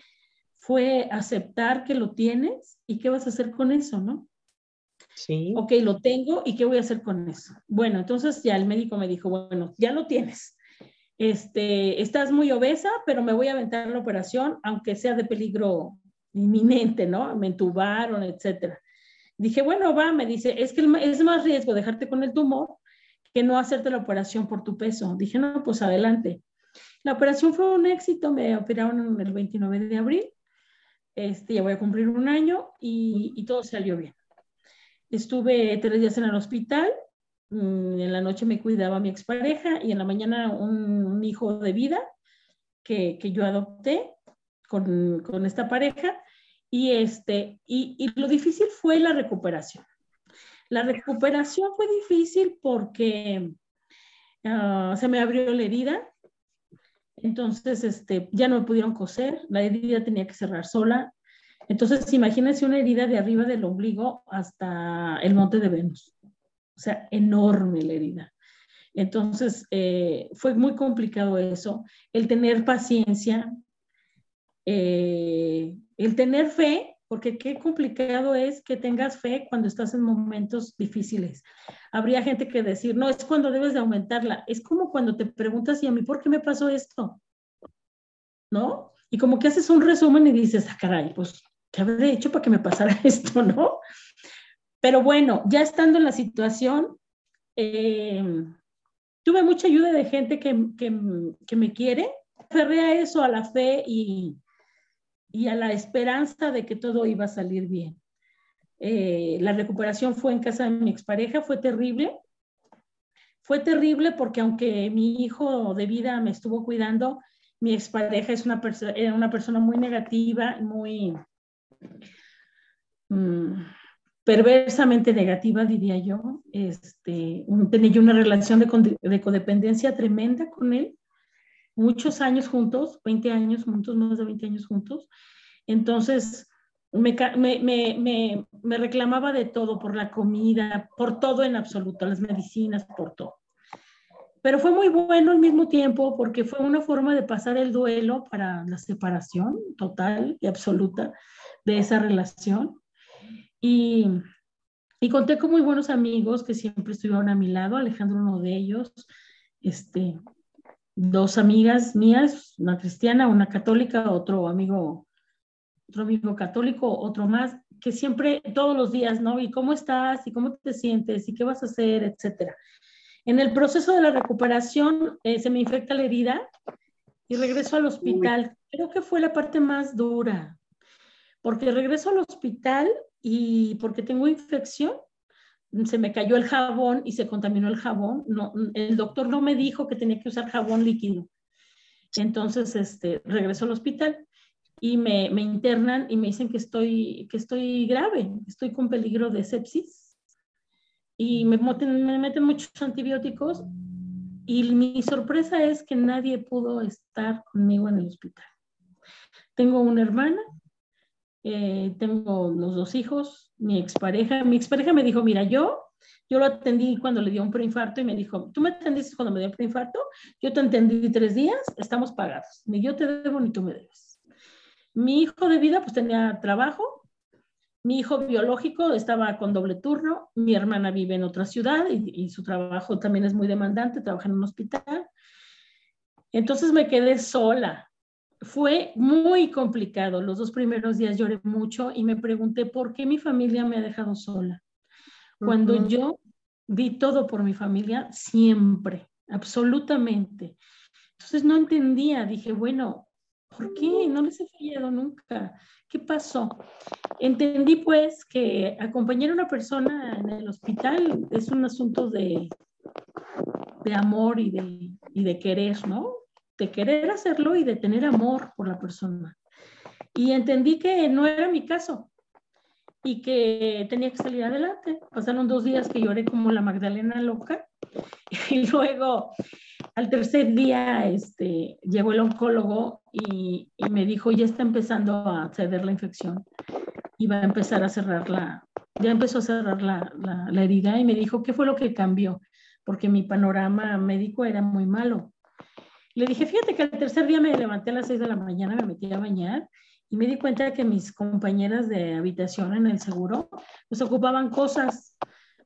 fue 0.55 1.11
aceptar 1.13 1.85
que 1.85 1.95
lo 1.95 2.15
tienes 2.15 2.79
y 2.87 3.01
qué 3.01 3.11
vas 3.11 3.27
a 3.27 3.29
hacer 3.29 3.51
con 3.51 3.71
eso, 3.71 4.01
¿no? 4.01 4.27
Sí. 5.15 5.53
Ok, 5.59 5.73
lo 5.83 6.01
tengo 6.01 6.43
y 6.47 6.57
qué 6.57 6.65
voy 6.65 6.79
a 6.79 6.81
hacer 6.81 7.03
con 7.03 7.29
eso. 7.29 7.53
Bueno, 7.69 7.99
entonces 7.99 8.43
ya 8.43 8.57
el 8.57 8.65
médico 8.65 8.97
me 8.97 9.09
dijo, 9.09 9.29
bueno, 9.29 9.75
ya 9.77 9.93
lo 9.93 10.07
tienes. 10.07 10.57
Este, 11.19 12.01
estás 12.01 12.33
muy 12.33 12.51
obesa, 12.51 12.89
pero 13.05 13.23
me 13.23 13.35
voy 13.35 13.49
a 13.49 13.53
aventar 13.53 13.89
la 13.89 13.99
operación, 13.99 14.59
aunque 14.63 14.97
sea 14.97 15.15
de 15.15 15.27
peligro 15.27 15.99
inminente, 16.35 17.07
¿no? 17.07 17.35
Me 17.37 17.49
entubaron, 17.49 18.23
etcétera. 18.23 18.79
Dije, 19.37 19.63
bueno, 19.63 19.95
va, 19.95 20.13
me 20.13 20.27
dice, 20.27 20.55
es 20.63 20.73
que 20.73 20.87
es 21.01 21.23
más 21.23 21.45
riesgo 21.45 21.75
dejarte 21.75 22.09
con 22.09 22.23
el 22.23 22.33
tumor 22.33 22.77
que 23.33 23.43
no 23.43 23.59
hacerte 23.59 23.91
la 23.91 23.97
operación 23.97 24.47
por 24.47 24.63
tu 24.63 24.77
peso. 24.77 25.17
Dije, 25.17 25.39
no, 25.39 25.65
pues 25.65 25.83
adelante. 25.83 26.43
La 27.03 27.13
operación 27.13 27.53
fue 27.53 27.75
un 27.75 27.87
éxito, 27.87 28.33
me 28.33 28.57
operaron 28.57 29.21
el 29.21 29.33
29 29.33 29.81
de 29.81 29.97
abril, 29.97 30.25
este, 31.15 31.55
ya 31.55 31.63
voy 31.63 31.73
a 31.73 31.79
cumplir 31.79 32.09
un 32.09 32.29
año 32.29 32.71
y, 32.81 33.33
y 33.37 33.45
todo 33.45 33.63
salió 33.63 33.97
bien. 33.97 34.15
Estuve 35.11 35.77
tres 35.79 36.01
días 36.01 36.17
en 36.19 36.25
el 36.25 36.35
hospital, 36.35 36.91
mm, 37.51 38.01
en 38.01 38.13
la 38.13 38.21
noche 38.21 38.47
me 38.47 38.61
cuidaba 38.61 39.01
mi 39.01 39.09
expareja 39.09 39.83
y 39.83 39.93
en 39.93 39.99
la 39.99 40.05
mañana 40.05 40.51
un, 40.51 41.05
un 41.05 41.25
hijo 41.25 41.59
de 41.59 41.73
vida 41.73 42.01
que, 42.83 43.19
que 43.21 43.33
yo 43.33 43.45
adopté 43.45 44.11
con, 44.69 45.21
con 45.23 45.47
esta 45.47 45.69
pareja 45.69 46.21
y, 46.75 46.91
este, 46.91 47.61
y, 47.67 47.95
y, 48.01 48.21
lo 48.21 48.27
difícil 48.27 48.67
fue 48.67 48.99
la 48.99 49.13
recuperación. 49.13 49.85
La 50.69 50.83
recuperación 50.83 51.71
fue 51.77 51.87
difícil 52.01 52.59
porque 52.61 53.53
uh, 54.43 54.97
se 54.97 55.07
me 55.07 55.21
abrió 55.21 55.55
la 55.55 55.63
herida, 55.63 56.03
entonces 57.19 57.85
este, 57.85 58.29
ya 58.33 58.49
no 58.49 58.59
me 58.59 58.67
pudieron 58.67 58.93
coser, 58.93 59.43
la 59.51 59.63
herida 59.63 60.03
tenía 60.03 60.27
que 60.27 60.35
cerrar 60.35 60.67
sola. 60.67 61.15
Entonces, 61.69 62.13
imagínense 62.13 62.67
una 62.67 62.81
herida 62.81 63.07
de 63.07 63.19
arriba 63.19 63.45
del 63.45 63.63
ombligo 63.63 64.25
hasta 64.27 65.19
el 65.23 65.33
monte 65.33 65.61
de 65.61 65.69
Venus. 65.69 66.13
O 66.25 66.81
sea, 66.81 67.07
enorme 67.13 67.83
la 67.83 67.93
herida. 67.93 68.35
Entonces, 68.95 69.65
eh, 69.71 70.29
fue 70.35 70.55
muy 70.55 70.75
complicado 70.75 71.39
eso, 71.39 71.85
el 72.13 72.27
tener 72.27 72.65
paciencia, 72.65 73.55
eh, 74.67 75.77
el 75.97 76.17
tener 76.17 76.49
fe, 76.51 76.97
porque 77.09 77.39
qué 77.39 77.59
complicado 77.59 78.35
es 78.35 78.63
que 78.63 78.77
tengas 78.77 79.19
fe 79.19 79.47
cuando 79.49 79.69
estás 79.69 79.95
en 79.95 80.01
momentos 80.03 80.77
difíciles. 80.77 81.43
Habría 81.93 82.23
gente 82.23 82.49
que 82.49 82.63
decir, 82.63 82.97
no, 82.97 83.09
es 83.09 83.25
cuando 83.25 83.51
debes 83.51 83.75
de 83.75 83.81
aumentarla. 83.81 84.45
Es 84.47 84.63
como 84.63 84.91
cuando 84.91 85.17
te 85.17 85.27
preguntas, 85.27 85.83
¿y 85.83 85.87
a 85.87 85.93
mí 85.93 86.03
por 86.03 86.21
qué 86.21 86.29
me 86.29 86.41
pasó 86.41 86.69
esto? 86.69 87.21
¿No? 88.51 88.93
Y 89.11 89.19
como 89.19 89.39
que 89.39 89.49
haces 89.49 89.71
un 89.71 89.83
resumen 89.83 90.27
y 90.27 90.33
dices, 90.33 90.67
ah, 90.71 90.77
caray, 90.81 91.13
pues, 91.15 91.43
¿qué 91.71 91.83
habré 91.83 92.11
hecho 92.11 92.33
para 92.33 92.43
que 92.43 92.51
me 92.51 92.59
pasara 92.59 92.99
esto, 93.05 93.43
no? 93.43 93.79
Pero 94.81 95.03
bueno, 95.03 95.43
ya 95.47 95.63
estando 95.63 95.99
en 95.99 96.05
la 96.05 96.13
situación, 96.13 96.99
eh, 97.57 98.23
tuve 99.23 99.43
mucha 99.43 99.67
ayuda 99.67 99.93
de 99.93 100.05
gente 100.05 100.41
que, 100.41 100.69
que, 100.77 100.99
que 101.47 101.57
me 101.57 101.73
quiere. 101.73 102.11
Aferré 102.37 102.81
a 102.81 102.95
eso, 103.01 103.23
a 103.23 103.29
la 103.29 103.45
fe 103.45 103.85
y, 103.87 104.37
y 105.35 105.49
a 105.49 105.57
la 105.57 105.73
esperanza 105.73 106.53
de 106.53 106.65
que 106.65 106.77
todo 106.77 107.07
iba 107.07 107.25
a 107.25 107.29
salir 107.29 107.67
bien. 107.67 108.01
Eh, 108.79 109.39
la 109.41 109.53
recuperación 109.53 110.15
fue 110.15 110.33
en 110.33 110.39
casa 110.39 110.65
de 110.65 110.71
mi 110.71 110.91
expareja, 110.91 111.43
fue 111.43 111.57
terrible. 111.57 112.17
Fue 113.43 113.59
terrible 113.59 114.13
porque 114.13 114.41
aunque 114.41 114.89
mi 114.91 115.25
hijo 115.25 115.75
de 115.75 115.87
vida 115.87 116.21
me 116.21 116.31
estuvo 116.31 116.65
cuidando, 116.65 117.21
mi 117.59 117.75
expareja 117.75 118.33
es 118.33 118.47
una 118.47 118.63
era 118.95 119.13
una 119.13 119.29
persona 119.29 119.59
muy 119.59 119.77
negativa, 119.77 120.61
muy 120.61 121.15
mm, 123.09 123.55
perversamente 124.23 125.13
negativa, 125.13 125.65
diría 125.65 125.99
yo. 125.99 126.43
Este, 126.53 127.45
tenía 127.73 127.91
yo 127.91 128.01
una 128.01 128.13
relación 128.13 128.61
de, 128.61 128.99
de, 129.03 129.21
codependencia 129.21 129.97
tremenda 129.97 130.49
con 130.49 130.73
él, 130.73 130.97
muchos 131.77 132.21
años 132.21 132.49
juntos, 132.49 133.01
20 133.05 133.31
años 133.31 133.65
juntos, 133.65 133.97
más 133.97 134.19
de 134.19 134.25
20 134.25 134.47
años 134.47 134.67
juntos. 134.67 135.09
Entonces, 135.67 136.49
me, 136.93 137.17
me, 137.37 138.47
me, 138.63 138.79
reclamaba 138.79 139.33
de 139.33 139.45
todo, 139.45 139.79
por 139.79 139.97
la 139.97 140.11
comida, 140.11 140.89
por 140.97 141.19
todo 141.19 141.43
en 141.43 141.57
absoluto, 141.57 142.07
las 142.07 142.21
medicinas, 142.21 142.87
por 142.97 143.15
todo. 143.15 143.37
Pero 144.43 144.59
fue 144.59 144.71
muy 144.71 144.89
bueno 144.89 145.33
al 145.33 145.39
mismo 145.39 145.69
tiempo 145.69 146.17
porque 146.17 146.45
fue 146.45 146.61
una 146.61 146.83
forma 146.83 147.15
de 147.15 147.23
pasar 147.23 147.57
el 147.57 147.73
duelo 147.73 148.25
para 148.31 148.65
la 148.67 148.79
separación 148.79 149.59
total 149.77 150.37
y 150.41 150.47
absoluta 150.47 151.13
de 151.65 151.79
esa 151.79 151.99
relación. 151.99 152.79
Y, 153.61 154.07
y 155.01 155.09
conté 155.09 155.39
con 155.39 155.51
muy 155.51 155.63
buenos 155.63 155.91
amigos 155.91 156.45
que 156.45 156.55
siempre 156.55 156.93
estuvieron 156.93 157.29
a 157.29 157.35
mi 157.35 157.49
lado, 157.49 157.77
Alejandro 157.77 158.19
uno 158.19 158.39
de 158.39 158.55
ellos, 158.55 158.93
este, 159.63 160.21
dos 160.97 161.39
amigas 161.39 161.97
mías, 161.97 162.55
una 162.59 162.79
cristiana, 162.79 163.29
una 163.29 163.49
católica, 163.49 164.11
otro 164.11 164.49
amigo 164.49 165.07
otro 165.89 166.03
amigo 166.03 166.35
católico, 166.35 166.99
otro 166.99 167.27
más, 167.27 167.57
que 167.81 167.93
siempre, 167.93 168.43
todos 168.55 168.77
los 168.77 168.93
días, 168.93 169.21
¿no? 169.21 169.39
¿Y 169.39 169.51
cómo 169.51 169.73
estás? 169.73 170.27
¿Y 170.27 170.33
cómo 170.33 170.55
te 170.57 170.73
sientes? 170.73 171.29
¿Y 171.29 171.35
qué 171.35 171.45
vas 171.45 171.63
a 171.63 171.67
hacer? 171.67 172.03
Etcétera. 172.03 172.57
En 173.25 173.39
el 173.39 173.53
proceso 173.53 173.95
de 173.95 174.03
la 174.03 174.11
recuperación 174.11 175.19
eh, 175.23 175.39
se 175.39 175.51
me 175.51 175.61
infecta 175.61 175.95
la 175.95 176.03
herida 176.03 176.49
y 177.29 177.37
regreso 177.37 177.77
al 177.77 177.87
hospital. 177.87 178.57
Creo 178.71 178.91
que 178.91 179.03
fue 179.03 179.21
la 179.21 179.33
parte 179.33 179.61
más 179.61 179.97
dura, 179.97 180.59
porque 181.41 181.71
regreso 181.71 182.11
al 182.11 182.19
hospital 182.19 182.89
y 183.23 183.77
porque 183.77 184.03
tengo 184.03 184.29
infección, 184.29 184.93
se 185.85 185.99
me 185.99 186.13
cayó 186.13 186.37
el 186.37 186.45
jabón 186.45 187.03
y 187.05 187.13
se 187.13 187.27
contaminó 187.27 187.69
el 187.69 187.77
jabón. 187.77 188.25
No, 188.29 188.53
el 188.75 188.97
doctor 188.97 189.29
no 189.29 189.41
me 189.41 189.55
dijo 189.57 189.87
que 189.87 189.97
tenía 189.97 190.21
que 190.21 190.29
usar 190.29 190.51
jabón 190.51 190.85
líquido. 190.85 191.29
Entonces, 192.17 192.77
este, 192.77 193.23
regreso 193.25 193.65
al 193.65 193.73
hospital 193.73 194.27
y 194.81 194.97
me, 194.97 195.27
internan 195.27 196.07
y 196.09 196.17
me 196.17 196.29
dicen 196.29 196.49
que 196.49 196.59
estoy, 196.59 197.27
que 197.31 197.37
estoy 197.37 197.87
grave, 197.87 198.31
estoy 198.47 198.73
con 198.73 198.89
peligro 198.89 199.31
de 199.31 199.45
sepsis 199.45 200.17
y 201.17 201.45
me, 201.45 201.59
me 201.59 202.19
meten 202.19 202.45
muchos 202.45 202.71
antibióticos 202.81 203.65
y 204.47 204.75
mi 204.75 205.03
sorpresa 205.03 205.63
es 205.65 205.83
que 205.83 205.97
nadie 205.97 206.39
pudo 206.39 206.81
estar 206.83 207.43
conmigo 207.51 207.89
en 207.89 207.99
el 207.99 208.09
hospital. 208.09 208.45
Tengo 209.55 209.81
una 209.81 210.03
hermana, 210.03 210.41
eh, 211.45 211.95
tengo 211.99 212.51
los 212.51 212.75
dos 212.75 212.95
hijos, 212.95 213.53
mi 213.59 213.79
expareja, 213.79 214.43
mi 214.45 214.57
expareja 214.57 214.93
me 214.95 215.05
dijo, 215.05 215.23
mira, 215.23 215.43
yo, 215.43 215.79
yo 216.29 216.39
lo 216.39 216.47
atendí 216.47 216.97
cuando 216.97 217.21
le 217.21 217.31
dio 217.31 217.43
un 217.43 217.51
preinfarto 217.51 218.01
y 218.01 218.05
me 218.05 218.17
dijo, 218.17 218.51
tú 218.53 218.63
me 218.63 218.71
atendiste 218.71 219.15
cuando 219.15 219.33
me 219.33 219.41
dio 219.41 219.51
un 219.51 219.55
preinfarto, 219.55 220.01
yo 220.41 220.53
te 220.53 220.61
atendí 220.61 221.13
tres 221.13 221.35
días, 221.35 221.61
estamos 221.77 222.13
pagados, 222.13 222.63
ni 222.65 222.83
yo 222.83 222.97
te 222.97 223.07
debo 223.07 223.41
ni 223.41 223.53
tú 223.53 223.63
me 223.63 223.75
debes. 223.75 224.21
Mi 224.95 225.23
hijo 225.23 225.49
de 225.49 225.59
vida 225.59 225.81
pues 225.83 225.93
tenía 225.93 226.39
trabajo, 226.41 227.05
mi 227.85 227.99
hijo 227.99 228.19
biológico 228.19 228.95
estaba 228.95 229.37
con 229.37 229.53
doble 229.53 229.75
turno, 229.75 230.31
mi 230.35 230.55
hermana 230.55 230.91
vive 230.91 231.17
en 231.17 231.25
otra 231.25 231.45
ciudad 231.45 231.85
y, 231.91 232.31
su 232.31 232.43
trabajo 232.43 232.99
también 232.99 233.27
es 233.27 233.35
muy 233.35 233.47
demandante, 233.47 234.01
trabaja 234.01 234.29
en 234.29 234.37
un 234.37 234.45
hospital. 234.45 235.07
Entonces 236.33 236.73
me 236.73 236.89
quedé 236.89 237.19
sola. 237.19 237.91
Fue 238.45 238.93
muy 238.95 239.51
complicado. 239.51 240.23
Los 240.23 240.39
dos 240.39 240.53
primeros 240.53 240.99
días 240.99 241.17
lloré 241.17 241.41
mucho 241.43 241.91
y 241.95 242.05
me 242.05 242.17
pregunté 242.17 242.67
por 242.67 242.93
qué 242.93 243.07
mi 243.07 243.19
familia 243.19 243.65
me 243.65 243.77
ha 243.77 243.81
dejado 243.81 244.15
sola. 244.15 244.63
Cuando 245.39 245.89
yo 245.89 246.21
di 246.67 246.99
todo 246.99 247.27
por 247.27 247.43
mi 247.43 247.55
familia, 247.55 248.09
siempre, 248.13 249.09
absolutamente. 249.29 250.57
Entonces 251.13 251.45
no 251.45 251.57
entendía, 251.57 252.25
dije, 252.25 252.53
bueno, 252.53 253.09
¿Por 253.57 253.73
qué? 253.75 254.09
No 254.09 254.23
les 254.23 254.41
he 254.41 254.47
fallado 254.47 254.91
nunca. 254.91 255.53
¿Qué 255.89 255.99
pasó? 255.99 256.49
Entendí 257.21 257.77
pues 257.77 258.25
que 258.25 258.77
acompañar 258.81 259.31
a 259.31 259.35
una 259.35 259.49
persona 259.49 260.17
en 260.19 260.31
el 260.31 260.49
hospital 260.49 261.29
es 261.31 261.51
un 261.51 261.65
asunto 261.65 262.11
de, 262.11 262.49
de 263.85 263.95
amor 263.95 264.41
y 264.41 264.51
de, 264.51 264.91
y 265.13 265.25
de 265.25 265.39
querer, 265.39 265.87
¿no? 265.87 266.15
De 266.59 266.71
querer 266.71 267.11
hacerlo 267.11 267.57
y 267.57 267.65
de 267.65 267.77
tener 267.77 268.05
amor 268.05 268.53
por 268.57 268.69
la 268.69 268.79
persona. 268.79 269.37
Y 270.15 270.33
entendí 270.33 270.79
que 270.79 271.09
no 271.09 271.27
era 271.27 271.49
mi 271.49 271.67
caso 271.67 272.11
y 273.05 273.21
que 273.21 273.87
tenía 273.91 274.11
que 274.11 274.17
salir 274.17 274.45
adelante. 274.45 274.99
Pasaron 275.11 275.47
dos 275.47 275.65
días 275.65 275.89
que 275.89 276.01
lloré 276.01 276.25
como 276.25 276.51
la 276.51 276.63
Magdalena 276.63 277.21
loca 277.21 277.67
y 278.51 278.67
luego 278.67 279.33
al 279.95 280.09
tercer 280.09 280.55
día 280.55 281.07
este, 281.07 281.79
llegó 281.83 282.13
el 282.13 282.21
oncólogo 282.21 283.03
y, 283.13 283.71
me 283.91 284.07
dijo, 284.07 284.33
ya 284.33 284.47
está 284.47 284.63
empezando 284.63 285.17
a 285.29 285.53
ceder 285.53 285.85
la 285.85 285.93
infección 285.93 286.45
y 287.19 287.27
va 287.27 287.37
a 287.37 287.45
empezar 287.45 287.85
a 287.85 287.89
cerrar 287.89 288.29
la, 288.29 288.67
ya 289.01 289.11
empezó 289.11 289.39
a 289.39 289.43
cerrar 289.43 289.83
la, 289.83 290.11
la, 290.17 290.47
la 290.51 290.65
herida 290.65 290.99
y 290.99 291.05
me 291.05 291.15
dijo, 291.15 291.43
¿qué 291.43 291.53
fue 291.53 291.67
lo 291.67 291.77
que 291.77 291.95
cambió? 291.95 292.41
Porque 292.85 293.09
mi 293.09 293.23
panorama 293.23 293.99
médico 293.99 294.45
era 294.45 294.63
muy 294.63 294.87
malo. 294.87 295.34
Le 296.15 296.27
dije, 296.27 296.47
fíjate 296.47 296.75
que 296.75 296.83
al 296.83 296.91
tercer 296.91 297.27
día 297.27 297.41
me 297.41 297.57
levanté 297.57 297.91
a 297.91 297.95
las 297.95 298.07
seis 298.07 298.21
de 298.21 298.29
la 298.29 298.37
mañana, 298.37 298.77
me 298.77 298.87
metí 298.87 299.13
a 299.13 299.19
bañar 299.19 299.69
y 300.09 300.17
me 300.17 300.27
di 300.27 300.39
cuenta 300.39 300.73
que 300.73 300.85
mis 300.85 301.13
compañeras 301.13 301.89
de 301.89 302.15
habitación 302.15 302.75
en 302.75 302.87
el 302.87 303.01
seguro 303.01 303.49
pues 303.89 304.01
ocupaban 304.01 304.51
cosas 304.51 305.17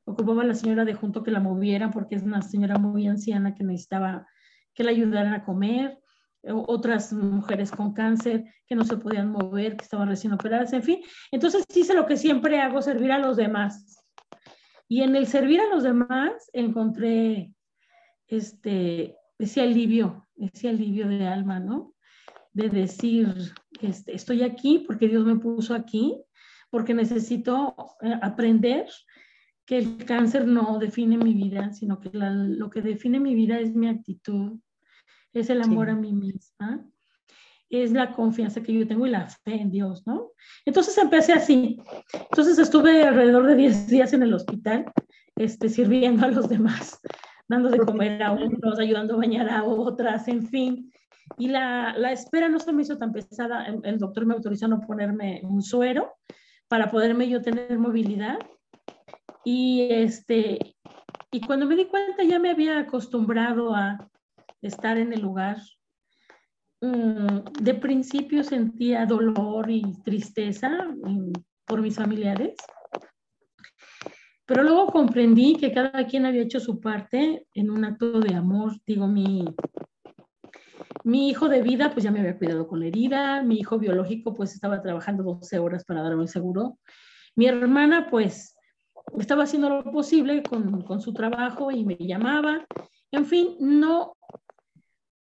ocupaba 0.09 0.43
la 0.43 0.55
señora 0.55 0.85
de 0.85 0.93
junto 0.95 1.23
que 1.23 1.31
la 1.31 1.39
moviera 1.39 1.91
porque 1.91 2.15
es 2.15 2.23
una 2.23 2.41
señora 2.41 2.77
muy 2.77 3.07
anciana 3.07 3.53
que 3.53 3.63
necesitaba 3.63 4.27
que 4.73 4.83
la 4.83 4.91
ayudaran 4.91 5.33
a 5.33 5.43
comer, 5.43 5.99
otras 6.43 7.11
mujeres 7.11 7.69
con 7.71 7.93
cáncer 7.93 8.45
que 8.65 8.75
no 8.75 8.85
se 8.85 8.97
podían 8.97 9.31
mover, 9.31 9.75
que 9.75 9.83
estaban 9.83 10.07
recién 10.07 10.33
operadas, 10.33 10.71
en 10.73 10.83
fin. 10.83 11.01
Entonces 11.31 11.65
hice 11.75 11.93
lo 11.93 12.05
que 12.05 12.17
siempre 12.17 12.61
hago, 12.61 12.81
servir 12.81 13.11
a 13.11 13.19
los 13.19 13.35
demás. 13.35 14.05
Y 14.87 15.03
en 15.03 15.15
el 15.15 15.27
servir 15.27 15.59
a 15.59 15.67
los 15.67 15.83
demás 15.83 16.49
encontré 16.53 17.53
este, 18.27 19.17
ese 19.37 19.61
alivio, 19.61 20.28
ese 20.39 20.69
alivio 20.69 21.07
de 21.07 21.27
alma, 21.27 21.59
¿no? 21.59 21.93
De 22.53 22.69
decir, 22.69 23.33
este, 23.81 24.15
estoy 24.15 24.43
aquí 24.43 24.83
porque 24.85 25.07
Dios 25.07 25.25
me 25.25 25.37
puso 25.37 25.73
aquí, 25.73 26.21
porque 26.69 26.93
necesito 26.93 27.75
eh, 28.01 28.17
aprender 28.21 28.87
que 29.65 29.77
el 29.77 30.03
cáncer 30.05 30.47
no 30.47 30.79
define 30.79 31.17
mi 31.17 31.33
vida, 31.33 31.71
sino 31.73 31.99
que 31.99 32.09
lo 32.13 32.69
que 32.69 32.81
define 32.81 33.19
mi 33.19 33.35
vida 33.35 33.59
es 33.59 33.75
mi 33.75 33.87
actitud, 33.87 34.59
es 35.31 35.49
el 35.49 35.61
amor 35.61 35.91
a 35.91 35.95
mí 35.95 36.11
misma, 36.11 36.83
es 37.69 37.91
la 37.91 38.13
confianza 38.13 38.63
que 38.63 38.73
yo 38.73 38.87
tengo 38.87 39.05
y 39.05 39.11
la 39.11 39.29
fe 39.29 39.61
en 39.61 39.69
Dios, 39.69 40.07
¿no? 40.07 40.31
Entonces 40.65 40.97
empecé 40.97 41.33
así. 41.33 41.79
Entonces 42.13 42.57
estuve 42.57 43.03
alrededor 43.03 43.45
de 43.45 43.55
10 43.55 43.87
días 43.87 44.13
en 44.13 44.23
el 44.23 44.33
hospital, 44.33 44.91
este, 45.35 45.69
sirviendo 45.69 46.25
a 46.25 46.29
los 46.29 46.49
demás, 46.49 46.99
dando 47.49 47.69
de 47.69 47.79
comer 47.79 48.23
a 48.23 48.31
unos, 48.31 48.79
ayudando 48.79 49.15
a 49.15 49.17
bañar 49.17 49.49
a 49.49 49.63
otras, 49.63 50.27
en 50.27 50.47
fin. 50.47 50.91
Y 51.37 51.49
la, 51.49 51.93
la 51.97 52.11
espera 52.11 52.47
no 52.47 52.59
se 52.59 52.71
me 52.71 52.83
hizo 52.83 52.97
tan 52.97 53.11
pesada. 53.11 53.65
El, 53.65 53.81
el 53.83 53.97
doctor 53.97 54.25
me 54.25 54.33
autorizó 54.33 54.67
a 54.67 54.69
no 54.69 54.79
ponerme 54.79 55.41
un 55.43 55.61
suero 55.61 56.13
para 56.69 56.89
poderme 56.89 57.27
yo 57.27 57.41
tener 57.41 57.77
movilidad 57.77 58.37
y, 59.43 59.87
este, 59.89 60.75
y 61.31 61.41
cuando 61.41 61.65
me 61.65 61.75
di 61.75 61.85
cuenta 61.85 62.23
ya 62.23 62.39
me 62.39 62.51
había 62.51 62.79
acostumbrado 62.79 63.73
a 63.73 63.97
estar 64.61 64.97
en 64.97 65.13
el 65.13 65.21
lugar. 65.21 65.57
Mm, 66.81 67.43
de 67.61 67.73
principio 67.73 68.43
sentía 68.43 69.05
dolor 69.05 69.69
y 69.69 69.81
tristeza 70.03 70.69
mm, 70.69 71.31
por 71.65 71.81
mis 71.81 71.95
familiares, 71.95 72.55
pero 74.49 74.63
luego 74.63 74.87
comprendí 74.87 75.57
que 75.57 75.71
cada 75.71 76.07
quien 76.07 76.25
había 76.25 76.41
hecho 76.41 76.59
su 76.59 76.79
parte 76.79 77.45
en 77.53 77.69
un 77.69 77.85
acto 77.85 78.19
de 78.19 78.33
amor. 78.33 78.81
Digo, 78.83 79.05
mi, 79.05 79.45
mi 81.03 81.29
hijo 81.29 81.47
de 81.47 81.61
vida, 81.61 81.91
pues 81.91 82.03
ya 82.03 82.09
me 82.09 82.19
había 82.19 82.35
cuidado 82.35 82.67
con 82.67 82.79
la 82.79 82.87
herida, 82.87 83.43
mi 83.43 83.59
hijo 83.59 83.77
biológico, 83.77 84.33
pues 84.33 84.55
estaba 84.55 84.81
trabajando 84.81 85.21
12 85.21 85.59
horas 85.59 85.85
para 85.85 86.01
darme 86.01 86.23
el 86.23 86.29
seguro. 86.29 86.79
Mi 87.35 87.45
hermana, 87.45 88.07
pues 88.09 88.57
estaba 89.19 89.43
haciendo 89.43 89.69
lo 89.69 89.91
posible 89.91 90.41
con, 90.41 90.81
con, 90.81 90.99
su 90.99 91.13
trabajo 91.13 91.69
y 91.69 91.85
me 91.85 91.97
llamaba. 91.99 92.65
En 93.11 93.27
fin, 93.27 93.55
no, 93.59 94.17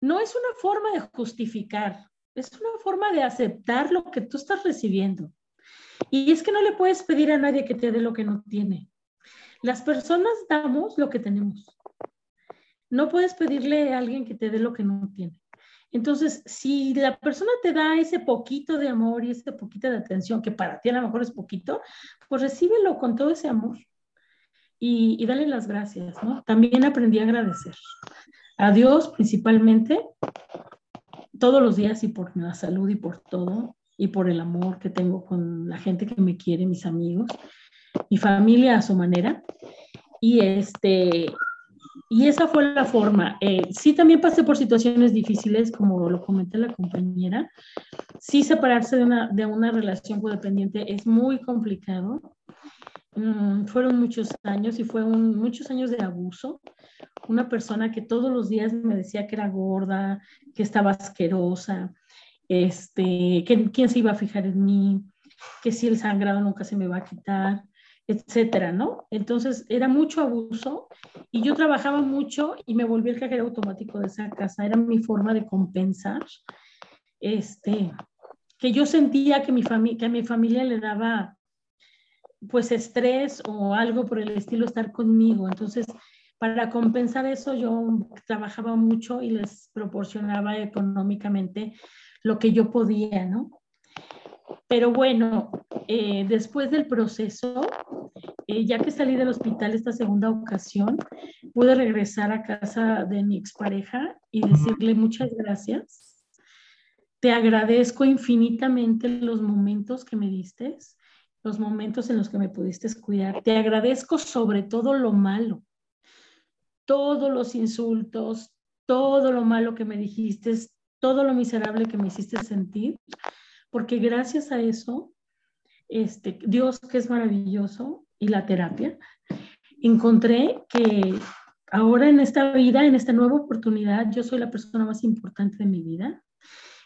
no 0.02 0.20
es 0.20 0.36
una 0.36 0.54
forma 0.62 0.92
de 0.92 1.00
justificar, 1.00 2.12
es 2.36 2.52
una 2.52 2.78
forma 2.80 3.12
de 3.12 3.24
aceptar 3.24 3.92
lo 3.92 4.04
que 4.12 4.22
tú 4.22 4.38
estás 4.38 4.64
recibiendo. 4.64 5.32
Y 6.12 6.32
es 6.32 6.44
que 6.44 6.52
no 6.52 6.62
le 6.62 6.74
puedes 6.74 7.02
pedir 7.02 7.32
a 7.32 7.40
nadie 7.40 7.66
que 7.66 7.74
te 7.74 7.92
dé 7.92 8.02
lo 8.02 8.14
que 8.14 8.24
no 8.24 8.44
tiene. 8.48 8.92
Las 9.66 9.82
personas 9.82 10.32
damos 10.48 10.96
lo 11.00 11.10
que 11.10 11.18
tenemos. 11.18 11.76
No 12.92 13.10
puedes 13.10 13.34
pedirle 13.34 13.96
a 13.96 13.98
alguien 13.98 14.24
que 14.24 14.36
te 14.36 14.52
dé 14.52 14.60
lo 14.60 14.74
que 14.74 14.84
no 14.84 15.12
tiene. 15.16 15.42
Entonces, 15.92 16.44
si 16.46 16.94
la 16.94 17.18
persona 17.18 17.50
te 17.64 17.74
da 17.74 17.98
ese 17.98 18.20
poquito 18.20 18.78
de 18.78 18.90
amor 18.90 19.26
y 19.26 19.32
ese 19.32 19.52
poquito 19.54 19.90
de 19.90 19.98
atención, 19.98 20.44
que 20.44 20.52
para 20.52 20.80
ti 20.80 20.90
a 20.90 20.94
lo 20.94 21.02
mejor 21.02 21.24
es 21.24 21.32
poquito, 21.32 21.82
pues 22.30 22.44
recíbelo 22.44 23.00
con 23.00 23.16
todo 23.16 23.32
ese 23.32 23.48
amor 23.48 23.80
y, 24.78 25.26
dale 25.26 25.48
las 25.48 25.68
gracias, 25.68 26.22
¿no? 26.22 26.44
También 26.44 26.86
aprendí 26.86 27.18
a 27.18 27.24
agradecer. 27.24 27.74
A 28.58 28.72
Dios 28.72 29.08
principalmente, 29.08 30.00
todos 31.40 31.60
los 31.60 31.76
días 31.76 32.04
y 32.04 32.10
por 32.10 32.38
la 32.38 32.54
salud 32.54 32.88
y 32.90 32.98
por 32.98 33.18
todo, 33.18 33.78
y 33.98 34.10
por 34.10 34.30
el 34.30 34.42
amor 34.42 34.78
que 34.78 34.92
tengo 34.92 35.26
con 35.26 35.68
la 35.68 35.80
gente 35.80 36.06
que 36.06 36.22
me 36.22 36.38
quiere, 36.38 36.68
mis 36.68 36.86
amigos, 36.86 37.32
mi 38.10 38.18
familia 38.18 38.78
a 38.78 38.82
su 38.82 38.96
manera. 38.96 39.44
Y 40.22 40.40
este, 40.40 41.28
y 42.10 42.28
esa 42.28 42.48
fue 42.48 42.74
la 42.74 42.86
forma. 42.86 43.38
Eh, 43.42 43.68
sí, 43.72 43.94
también 43.94 44.22
pasé 44.22 44.44
por 44.44 44.58
situaciones 44.58 45.14
difíciles, 45.14 45.72
como 45.72 46.10
lo 46.10 46.22
comenté 46.22 46.58
la 46.58 46.74
compañera. 46.74 47.50
Sí, 48.20 48.44
separarse 48.44 48.98
de 48.98 49.04
una, 49.04 49.28
de 49.30 49.46
una 49.46 49.72
relación 49.72 50.22
codependiente 50.22 50.94
es 50.94 51.08
muy 51.08 51.42
complicado. 51.42 52.22
Mm, 53.16 53.66
fueron 53.66 54.00
muchos 54.00 54.30
años 54.44 54.78
y 54.78 54.84
fueron 54.84 55.36
muchos 55.38 55.72
años 55.72 55.90
de 55.90 56.04
abuso. 56.04 56.62
Una 57.28 57.50
persona 57.50 57.92
que 57.92 58.02
todos 58.02 58.32
los 58.32 58.50
días 58.50 58.74
me 58.74 58.96
decía 58.96 59.26
que 59.26 59.36
era 59.36 59.50
gorda, 59.50 60.22
que 60.54 60.64
estaba 60.64 60.92
asquerosa, 60.92 61.94
este, 62.48 63.44
que 63.46 63.72
quién 63.72 63.90
se 63.90 64.00
iba 64.00 64.12
a 64.12 64.16
fijar 64.16 64.46
en 64.46 64.64
mí, 64.64 65.02
que 65.64 65.72
si 65.72 65.88
el 65.88 65.98
sangrado 65.98 66.42
nunca 66.42 66.64
se 66.64 66.76
me 66.76 66.88
va 66.88 66.98
a 66.98 67.04
quitar, 67.04 67.64
etcétera, 68.08 68.72
¿no? 68.72 69.08
Entonces 69.10 69.66
era 69.70 69.88
mucho 69.88 70.22
abuso 70.22 70.88
y 71.32 71.42
yo 71.42 71.56
trabajaba 71.56 72.02
mucho 72.02 72.56
y 72.66 72.76
me 72.76 72.84
volví 72.84 73.10
el 73.10 73.20
cajero 73.20 73.46
automático 73.46 74.00
de 74.00 74.08
esa 74.08 74.30
casa. 74.30 74.66
Era 74.66 74.78
mi 74.78 75.00
forma 75.00 75.34
de 75.34 75.46
compensar, 75.46 76.24
este, 77.20 77.92
que 78.60 78.72
yo 78.72 78.86
sentía 78.86 79.42
que, 79.42 79.52
mi 79.52 79.64
que 79.98 80.06
a 80.06 80.10
mi 80.10 80.24
familia 80.24 80.64
le 80.64 80.80
daba 80.80 81.36
pues 82.50 82.72
estrés 82.72 83.42
o 83.48 83.74
algo 83.74 84.06
por 84.06 84.20
el 84.20 84.30
estilo 84.32 84.66
estar 84.66 84.92
conmigo. 84.92 85.48
Entonces, 85.48 85.88
para 86.38 86.70
compensar 86.70 87.26
eso, 87.26 87.54
yo 87.54 88.08
trabajaba 88.28 88.76
mucho 88.76 89.22
y 89.22 89.32
les 89.32 89.70
proporcionaba 89.74 90.58
económicamente 90.58 91.74
lo 92.24 92.38
que 92.38 92.52
yo 92.52 92.72
podía, 92.72 93.26
¿no? 93.26 93.62
Pero 94.68 94.92
bueno, 94.92 95.52
eh, 95.88 96.26
después 96.28 96.72
del 96.72 96.88
proceso, 96.88 97.62
eh, 98.48 98.66
ya 98.66 98.80
que 98.80 98.92
salí 98.92 99.16
del 99.16 99.30
hospital 99.30 99.74
esta 99.74 99.92
segunda 99.92 100.30
ocasión, 100.30 100.98
pude 101.54 101.76
regresar 101.76 102.32
a 102.32 102.44
casa 102.44 103.06
de 103.06 103.24
mi 103.24 103.38
expareja 103.38 104.18
y 104.32 104.48
decirle 104.48 104.96
muchas 104.96 105.30
gracias. 105.36 106.26
Te 107.20 107.32
agradezco 107.32 108.06
infinitamente 108.06 109.10
los 109.10 109.42
momentos 109.42 110.06
que 110.06 110.16
me 110.16 110.30
diste, 110.30 110.78
los 111.44 111.60
momentos 111.60 112.10
en 112.10 112.18
los 112.18 112.30
que 112.30 112.38
me 112.38 112.50
pudiste 112.50 112.88
cuidar. 113.00 113.42
Te 113.44 113.58
agradezco 113.58 114.18
sobre 114.18 114.64
todo 114.64 114.94
lo 114.94 115.12
malo, 115.14 115.64
todos 116.86 117.32
los 117.32 117.56
insultos, 117.56 118.52
todo 118.86 119.32
lo 119.32 119.44
malo 119.44 119.76
que 119.76 119.86
me 119.86 119.98
dijiste, 119.98 120.54
todo 121.00 121.24
lo 121.24 121.34
miserable 121.34 121.86
que 121.86 121.98
me 121.98 122.08
hiciste 122.08 122.38
sentir, 122.44 123.00
porque 123.76 124.00
gracias 124.00 124.54
a 124.54 124.62
eso 124.62 125.12
este, 125.90 126.40
Dios 126.48 126.80
que 126.80 126.98
es 126.98 127.10
maravilloso 127.10 128.06
y 128.18 128.30
la 128.30 128.46
terapia, 128.46 128.98
encontré 129.82 130.64
que 130.70 131.14
ahora 131.70 132.08
en 132.08 132.22
esta 132.22 132.54
vida, 132.54 132.86
en 132.86 132.96
esta 132.96 133.12
nueva 133.12 133.36
oportunidad, 133.36 134.10
yo 134.14 134.24
soy 134.24 134.40
la 134.40 134.50
persona 134.50 134.86
más 134.86 135.04
importante 135.04 135.58
de 135.58 135.66
mi 135.66 135.82
vida, 135.82 136.24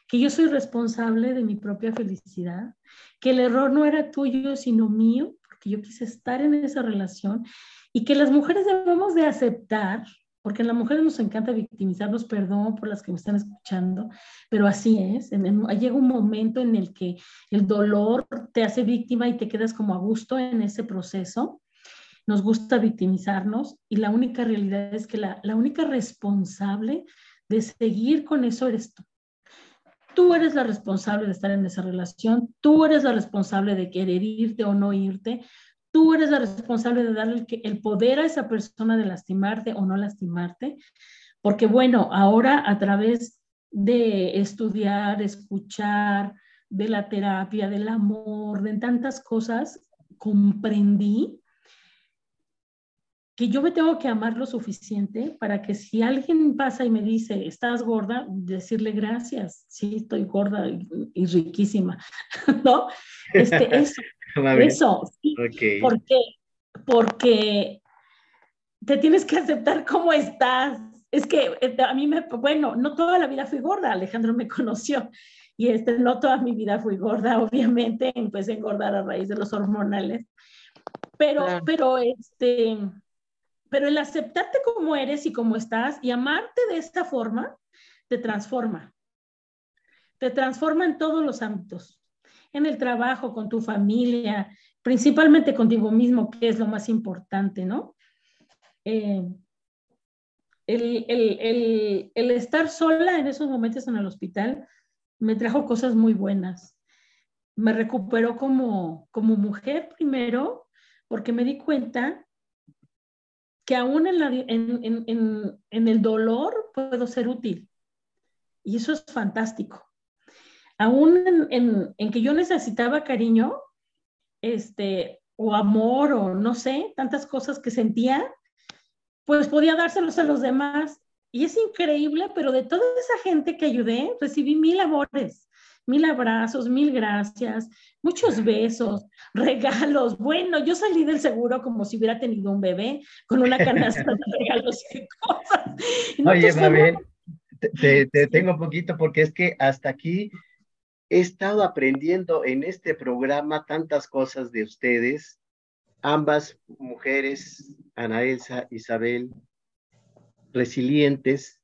que 0.07 0.19
yo 0.19 0.31
soy 0.31 0.47
responsable 0.47 1.35
de 1.35 1.43
mi 1.43 1.57
propia 1.57 1.93
felicidad, 1.93 2.73
que 3.21 3.29
el 3.29 3.39
error 3.39 3.71
no 3.71 3.85
era 3.85 4.09
tuyo, 4.09 4.55
sino 4.55 4.89
mío, 4.89 5.35
porque 5.47 5.69
yo 5.69 5.83
quise 5.83 6.05
estar 6.05 6.41
en 6.41 6.55
esa 6.55 6.81
relación 6.81 7.45
y 7.93 8.03
que 8.03 8.15
las 8.15 8.31
mujeres 8.31 8.65
debemos 8.65 9.13
de 9.13 9.27
aceptar 9.27 10.07
porque 10.49 10.63
a 10.63 10.65
las 10.65 10.75
mujeres 10.75 11.03
nos 11.03 11.19
encanta 11.19 11.51
victimizarnos, 11.51 12.25
perdón 12.25 12.73
por 12.73 12.89
las 12.89 13.03
que 13.03 13.11
me 13.11 13.17
están 13.17 13.35
escuchando, 13.35 14.09
pero 14.49 14.65
así 14.65 14.97
es. 14.97 15.29
llega 15.29 15.93
un 15.93 16.07
momento 16.07 16.59
en 16.59 16.75
el 16.75 16.91
que 16.91 17.17
el 17.51 17.67
dolor 17.67 18.25
te 18.51 18.63
hace 18.63 18.81
víctima 18.81 19.27
y 19.27 19.37
te 19.37 19.47
quedas 19.47 19.75
como 19.75 19.93
a 19.93 19.99
gusto 19.99 20.39
en 20.39 20.63
ese 20.63 20.83
proceso. 20.83 21.61
Nos 22.25 22.41
gusta 22.41 22.79
victimizarnos 22.79 23.75
y 23.89 23.97
la 23.97 24.09
única 24.09 24.43
realidad 24.43 24.91
es 24.95 25.05
que 25.05 25.19
la, 25.19 25.39
la 25.43 25.55
única 25.55 25.85
responsable 25.85 27.05
de 27.47 27.61
seguir 27.61 28.23
con 28.23 28.43
eso 28.43 28.67
eres 28.67 28.95
tú. 28.95 29.03
Tú 30.15 30.33
eres 30.33 30.55
la 30.55 30.63
responsable 30.63 31.27
de 31.27 31.33
estar 31.33 31.51
en 31.51 31.63
esa 31.63 31.83
relación, 31.83 32.55
tú 32.59 32.85
eres 32.85 33.03
la 33.03 33.13
responsable 33.13 33.75
de 33.75 33.91
querer 33.91 34.23
irte 34.23 34.65
o 34.65 34.73
no 34.73 34.93
irte, 34.93 35.45
Tú 35.91 36.13
eres 36.13 36.29
la 36.29 36.39
responsable 36.39 37.03
de 37.03 37.13
darle 37.13 37.45
el, 37.63 37.81
poder 37.81 38.19
a 38.19 38.25
esa 38.25 38.47
persona 38.47 38.97
de 38.97 39.05
lastimarte 39.05 39.73
o 39.73 39.85
no 39.85 39.97
lastimarte, 39.97 40.77
porque 41.41 41.65
bueno, 41.65 42.09
ahora 42.11 42.63
a 42.65 42.77
través 42.77 43.39
de 43.71 44.39
estudiar, 44.39 45.21
escuchar, 45.21 46.33
de 46.69 46.87
la 46.87 47.09
terapia, 47.09 47.69
del 47.69 47.87
amor, 47.87 48.61
de 48.61 48.77
tantas 48.77 49.23
cosas, 49.23 49.83
comprendí 50.17 51.41
que 53.35 53.47
yo 53.47 53.61
me 53.61 53.71
tengo 53.71 53.97
que 53.97 54.09
amar 54.09 54.35
lo 54.37 54.45
suficiente 54.45 55.37
para 55.39 55.61
que 55.61 55.73
si 55.73 56.01
alguien 56.01 56.57
pasa 56.57 56.83
y 56.83 56.89
me 56.89 57.01
dice, 57.01 57.47
estás 57.47 57.81
gorda, 57.83 58.25
decirle 58.29 58.91
gracias, 58.91 59.65
sí, 59.69 59.95
estoy 59.95 60.25
gorda 60.25 60.67
y, 60.67 61.25
riquísima, 61.25 61.97
¿no? 62.65 62.87
Este, 63.33 63.75
eso, 63.77 64.01
eso, 64.59 65.03
sí. 65.21 65.35
¿Por 65.81 66.03
qué? 66.03 66.21
Porque 66.85 67.81
te 68.85 68.97
tienes 68.97 69.25
que 69.25 69.37
aceptar 69.37 69.85
cómo 69.85 70.13
estás. 70.13 70.79
Es 71.11 71.25
que 71.25 71.57
eh, 71.61 71.75
a 71.81 71.93
mí 71.93 72.07
me, 72.07 72.21
bueno, 72.21 72.75
no 72.75 72.95
toda 72.95 73.17
la 73.17 73.27
vida 73.27 73.45
fui 73.45 73.59
gorda, 73.59 73.91
Alejandro 73.91 74.33
me 74.33 74.47
conoció. 74.47 75.09
Y 75.57 75.67
este, 75.67 75.99
no 75.99 76.19
toda 76.19 76.37
mi 76.37 76.53
vida 76.53 76.79
fui 76.79 76.97
gorda, 76.97 77.41
obviamente, 77.41 78.13
empecé 78.15 78.53
a 78.53 78.55
engordar 78.55 78.95
a 78.95 79.03
raíz 79.03 79.27
de 79.27 79.35
los 79.35 79.51
hormonales. 79.51 80.25
Pero, 81.17 81.45
pero, 81.65 81.97
este, 81.97 82.77
pero 83.69 83.87
el 83.89 83.97
aceptarte 83.97 84.59
como 84.63 84.95
eres 84.95 85.25
y 85.25 85.33
como 85.33 85.57
estás 85.57 85.99
y 86.01 86.11
amarte 86.11 86.61
de 86.69 86.77
esta 86.77 87.03
forma, 87.03 87.57
te 88.07 88.17
transforma. 88.17 88.93
Te 90.17 90.29
transforma 90.29 90.85
en 90.85 90.97
todos 90.97 91.25
los 91.25 91.41
ámbitos 91.41 91.98
en 92.53 92.65
el 92.65 92.77
trabajo, 92.77 93.33
con 93.33 93.49
tu 93.49 93.61
familia, 93.61 94.55
principalmente 94.81 95.53
contigo 95.53 95.91
mismo, 95.91 96.29
que 96.29 96.49
es 96.49 96.59
lo 96.59 96.67
más 96.67 96.89
importante, 96.89 97.65
¿no? 97.65 97.95
Eh, 98.85 99.27
el, 100.67 102.11
estar 102.15 102.69
sola 102.69 103.17
en 103.17 103.27
esos 103.27 103.49
momentos 103.49 103.87
en 103.87 103.97
el 103.97 104.05
hospital 104.05 104.67
me 105.17 105.35
trajo 105.35 105.65
cosas 105.65 105.95
muy 105.95 106.13
buenas. 106.13 106.77
Me 107.55 107.73
recuperó 107.73 108.37
como, 108.37 109.09
mujer 109.13 109.89
primero, 109.95 110.67
porque 111.07 111.33
me 111.33 111.43
di 111.43 111.57
cuenta 111.57 112.25
que 113.65 113.75
aún 113.75 114.07
en, 114.07 115.59
en 115.69 115.87
el 115.87 116.01
dolor 116.01 116.71
puedo 116.73 117.05
ser 117.07 117.27
útil. 117.27 117.69
Y 118.63 118.77
eso 118.77 118.93
es 118.93 119.03
fantástico 119.05 119.88
aún 120.79 121.47
en, 121.51 122.11
que 122.11 122.21
yo 122.21 122.33
necesitaba 122.33 123.03
cariño, 123.03 123.53
este, 124.41 125.19
o 125.35 125.53
amor, 125.53 126.13
o 126.13 126.33
no 126.33 126.55
sé, 126.55 126.93
tantas 126.95 127.27
cosas 127.27 127.59
que 127.59 127.69
sentía, 127.69 128.25
pues 129.25 129.49
podía 129.49 129.75
dárselos 129.75 130.17
a 130.17 130.23
los 130.23 130.41
demás. 130.41 131.01
Y 131.31 131.43
es 131.43 131.55
increíble, 131.57 132.29
pero 132.33 132.51
de 132.51 132.63
toda 132.63 132.81
esa 132.97 133.29
gente 133.29 133.57
que 133.57 133.65
ayudé, 133.65 134.09
recibí 134.19 134.55
mil 134.55 134.79
amores, 134.79 135.49
mil 135.85 136.05
abrazos, 136.05 136.69
mil 136.69 136.91
gracias, 136.91 137.69
muchos 138.01 138.43
besos, 138.43 139.05
regalos. 139.33 140.17
Bueno, 140.17 140.63
yo 140.63 140.75
salí 140.75 141.03
del 141.03 141.19
seguro 141.19 141.61
como 141.61 141.83
si 141.83 141.97
hubiera 141.97 142.19
tenido 142.19 142.51
un 142.51 142.61
bebé 142.61 143.01
con 143.27 143.41
una 143.41 143.57
canasta 143.57 144.01
de 144.03 144.17
regalos 144.39 144.81
y 144.93 145.05
cosas. 145.19 145.75
Oye, 146.25 146.53
Mabel, 146.53 146.97
te, 147.79 148.07
te 148.07 148.27
tengo 148.27 148.53
un 148.53 148.59
poquito 148.59 148.95
porque 148.97 149.23
es 149.23 149.33
que 149.33 149.55
hasta 149.59 149.89
aquí 149.89 150.31
He 151.09 151.19
estado 151.19 151.63
aprendiendo 151.63 152.45
en 152.45 152.63
este 152.63 152.93
programa 152.93 153.65
tantas 153.65 154.07
cosas 154.07 154.51
de 154.51 154.63
ustedes, 154.63 155.39
ambas 156.01 156.59
mujeres, 156.67 157.75
Ana 157.95 158.21
Elsa, 158.21 158.67
Isabel, 158.69 159.31
resilientes, 160.53 161.59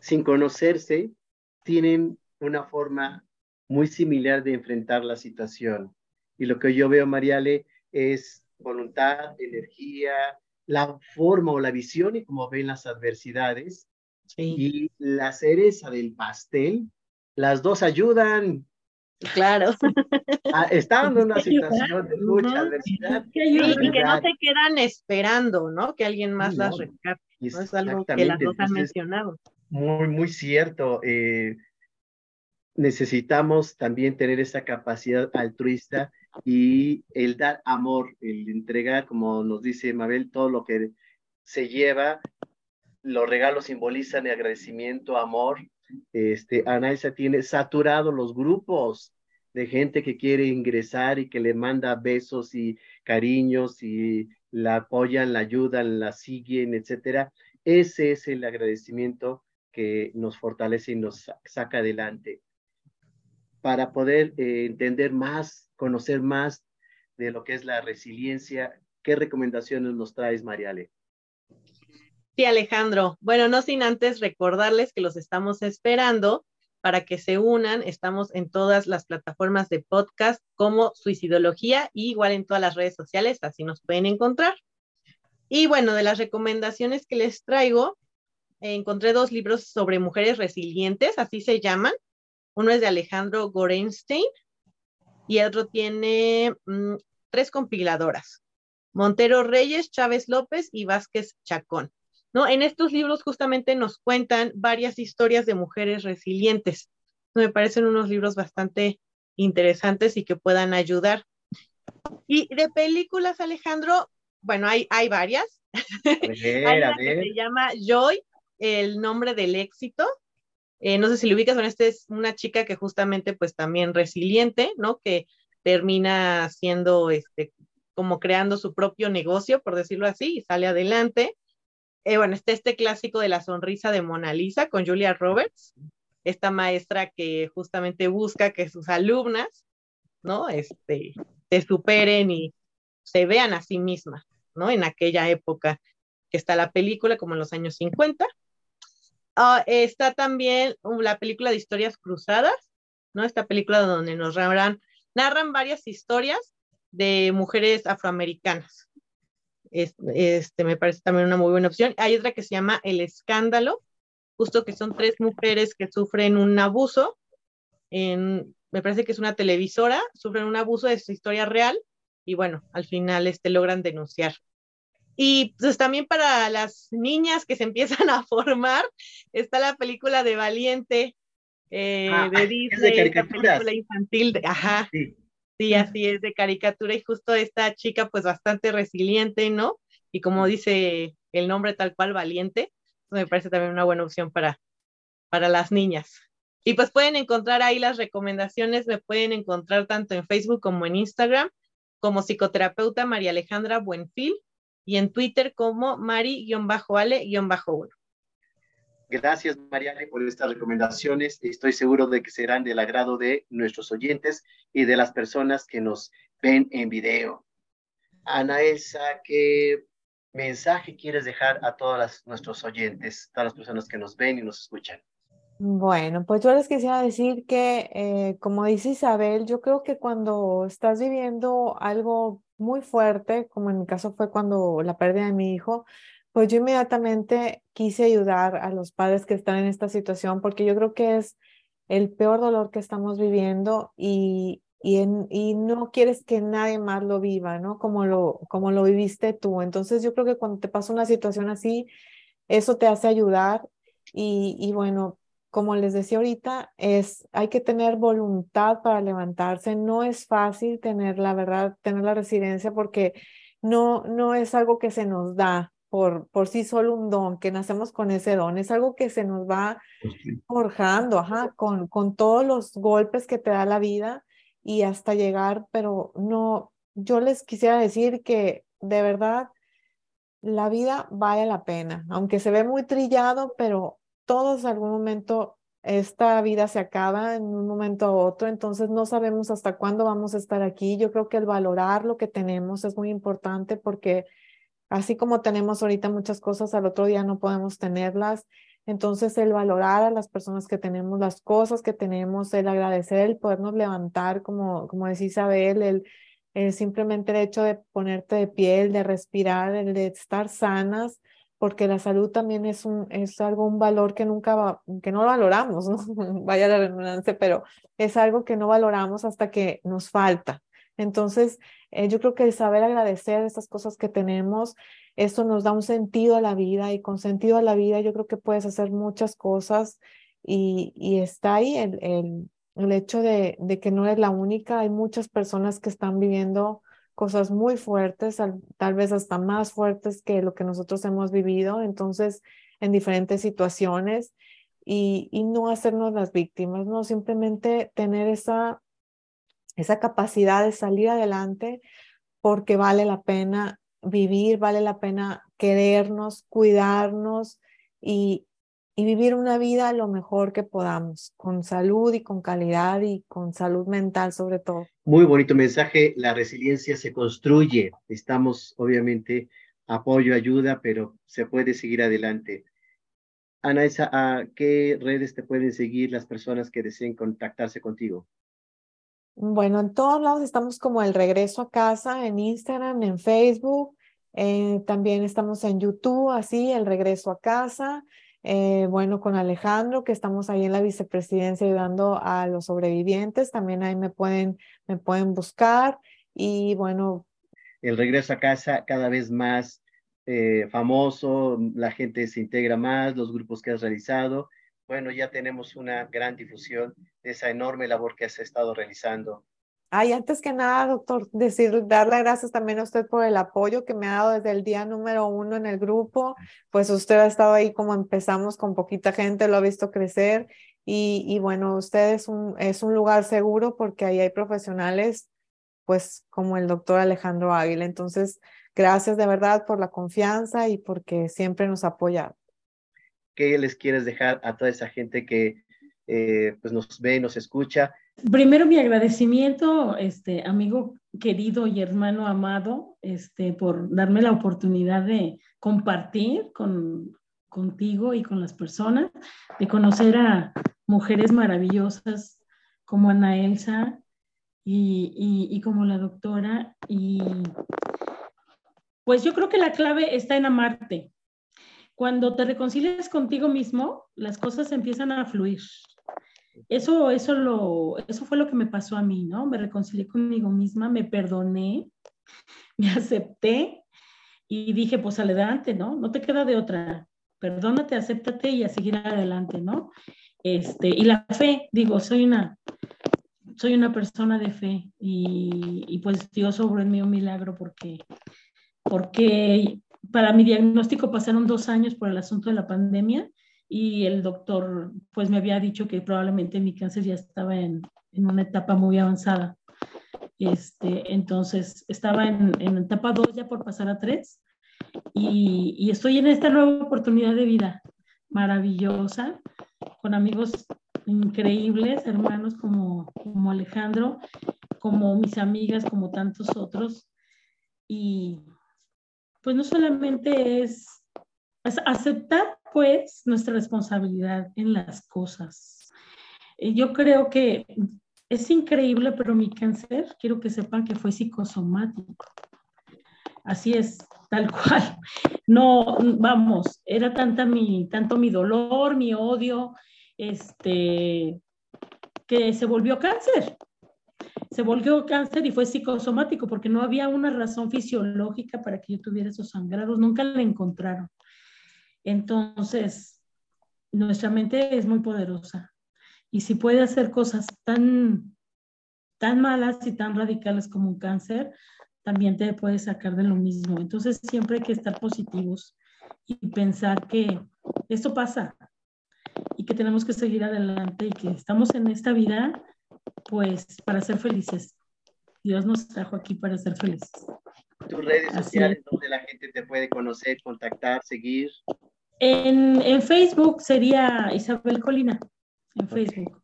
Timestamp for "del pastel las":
15.88-17.62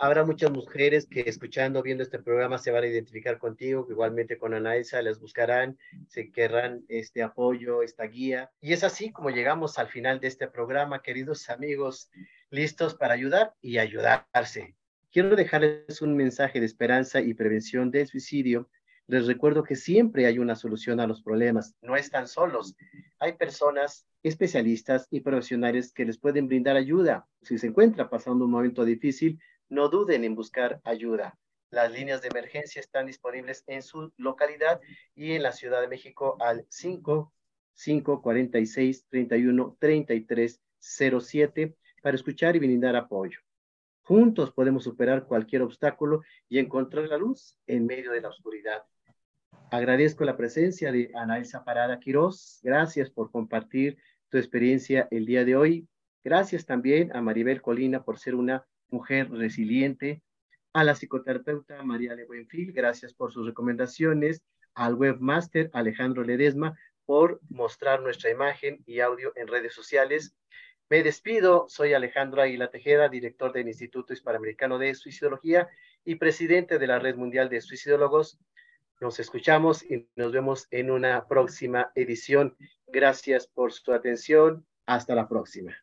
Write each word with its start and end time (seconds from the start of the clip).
Habrá 0.00 0.24
muchas 0.24 0.50
mujeres 0.52 1.06
que 1.08 1.20
escuchando, 1.20 1.82
viendo 1.82 2.04
este 2.04 2.20
programa 2.20 2.58
se 2.58 2.70
van 2.70 2.84
a 2.84 2.86
identificar 2.86 3.38
contigo, 3.38 3.86
igualmente 3.90 4.38
con 4.38 4.54
Anaisa 4.54 5.02
les 5.02 5.18
buscarán, 5.18 5.76
se 6.06 6.30
querrán 6.30 6.84
este 6.88 7.22
apoyo, 7.22 7.82
esta 7.82 8.04
guía. 8.04 8.50
Y 8.60 8.72
es 8.72 8.84
así 8.84 9.10
como 9.10 9.30
llegamos 9.30 9.78
al 9.78 9.88
final 9.88 10.20
de 10.20 10.28
este 10.28 10.46
programa, 10.46 11.02
queridos 11.02 11.50
amigos, 11.50 12.10
listos 12.50 12.94
para 12.94 13.14
ayudar 13.14 13.54
y 13.60 13.78
ayudarse. 13.78 14.76
Quiero 15.10 15.36
dejarles 15.36 16.02
un 16.02 16.14
mensaje 16.14 16.60
de 16.60 16.66
esperanza 16.66 17.22
y 17.22 17.32
prevención 17.32 17.90
del 17.90 18.06
suicidio. 18.06 18.68
Les 19.06 19.26
recuerdo 19.26 19.62
que 19.62 19.74
siempre 19.74 20.26
hay 20.26 20.38
una 20.38 20.54
solución 20.54 21.00
a 21.00 21.06
los 21.06 21.22
problemas, 21.22 21.74
no 21.80 21.96
están 21.96 22.28
solos. 22.28 22.76
Hay 23.18 23.32
personas 23.32 24.06
especialistas 24.22 25.08
y 25.10 25.20
profesionales 25.20 25.94
que 25.94 26.04
les 26.04 26.18
pueden 26.18 26.46
brindar 26.46 26.76
ayuda. 26.76 27.26
Si 27.40 27.56
se 27.56 27.68
encuentra 27.68 28.10
pasando 28.10 28.44
un 28.44 28.50
momento 28.50 28.84
difícil, 28.84 29.40
no 29.70 29.88
duden 29.88 30.24
en 30.24 30.34
buscar 30.34 30.82
ayuda. 30.84 31.38
Las 31.70 31.90
líneas 31.90 32.20
de 32.20 32.28
emergencia 32.28 32.80
están 32.80 33.06
disponibles 33.06 33.64
en 33.66 33.82
su 33.82 34.12
localidad 34.18 34.78
y 35.14 35.32
en 35.32 35.42
la 35.42 35.52
Ciudad 35.52 35.80
de 35.80 35.88
México 35.88 36.36
al 36.40 36.66
5 36.68 37.32
5 37.72 38.20
46 38.20 39.06
31 39.08 39.76
33 39.78 40.60
07 40.80 41.76
para 42.02 42.14
escuchar 42.14 42.56
y 42.56 42.58
brindar 42.58 42.94
apoyo. 42.94 43.38
Juntos 44.08 44.54
podemos 44.54 44.84
superar 44.84 45.26
cualquier 45.26 45.60
obstáculo 45.60 46.22
y 46.48 46.58
encontrar 46.60 47.04
la 47.08 47.18
luz 47.18 47.58
en 47.66 47.84
medio 47.84 48.10
de 48.10 48.22
la 48.22 48.30
oscuridad. 48.30 48.84
Agradezco 49.70 50.24
la 50.24 50.34
presencia 50.34 50.90
de 50.90 51.10
Anaísa 51.14 51.62
Parada 51.62 52.00
Quiroz. 52.00 52.58
Gracias 52.62 53.10
por 53.10 53.30
compartir 53.30 53.98
tu 54.30 54.38
experiencia 54.38 55.08
el 55.10 55.26
día 55.26 55.44
de 55.44 55.56
hoy. 55.56 55.88
Gracias 56.24 56.64
también 56.64 57.14
a 57.14 57.20
Maribel 57.20 57.60
Colina 57.60 58.02
por 58.02 58.18
ser 58.18 58.34
una 58.34 58.64
mujer 58.88 59.30
resiliente, 59.30 60.22
a 60.72 60.84
la 60.84 60.94
psicoterapeuta 60.94 61.82
María 61.82 62.14
Le 62.14 62.24
Buenfil, 62.24 62.72
gracias 62.72 63.12
por 63.12 63.30
sus 63.30 63.44
recomendaciones, 63.44 64.42
al 64.72 64.94
webmaster 64.94 65.68
Alejandro 65.74 66.24
Ledesma 66.24 66.78
por 67.04 67.42
mostrar 67.50 68.00
nuestra 68.00 68.30
imagen 68.30 68.82
y 68.86 69.00
audio 69.00 69.34
en 69.36 69.48
redes 69.48 69.74
sociales. 69.74 70.34
Me 70.90 71.02
despido, 71.02 71.66
soy 71.68 71.92
Alejandro 71.92 72.40
Aguila 72.40 72.70
Tejeda, 72.70 73.10
director 73.10 73.52
del 73.52 73.68
Instituto 73.68 74.14
Hispanoamericano 74.14 74.78
de 74.78 74.94
Suicidología 74.94 75.68
y 76.02 76.14
presidente 76.14 76.78
de 76.78 76.86
la 76.86 76.98
Red 76.98 77.16
Mundial 77.16 77.50
de 77.50 77.60
Suicidólogos. 77.60 78.38
Nos 78.98 79.20
escuchamos 79.20 79.82
y 79.82 80.08
nos 80.16 80.32
vemos 80.32 80.66
en 80.70 80.90
una 80.90 81.28
próxima 81.28 81.92
edición. 81.94 82.56
Gracias 82.86 83.46
por 83.46 83.72
su 83.72 83.92
atención. 83.92 84.66
Hasta 84.86 85.14
la 85.14 85.28
próxima. 85.28 85.76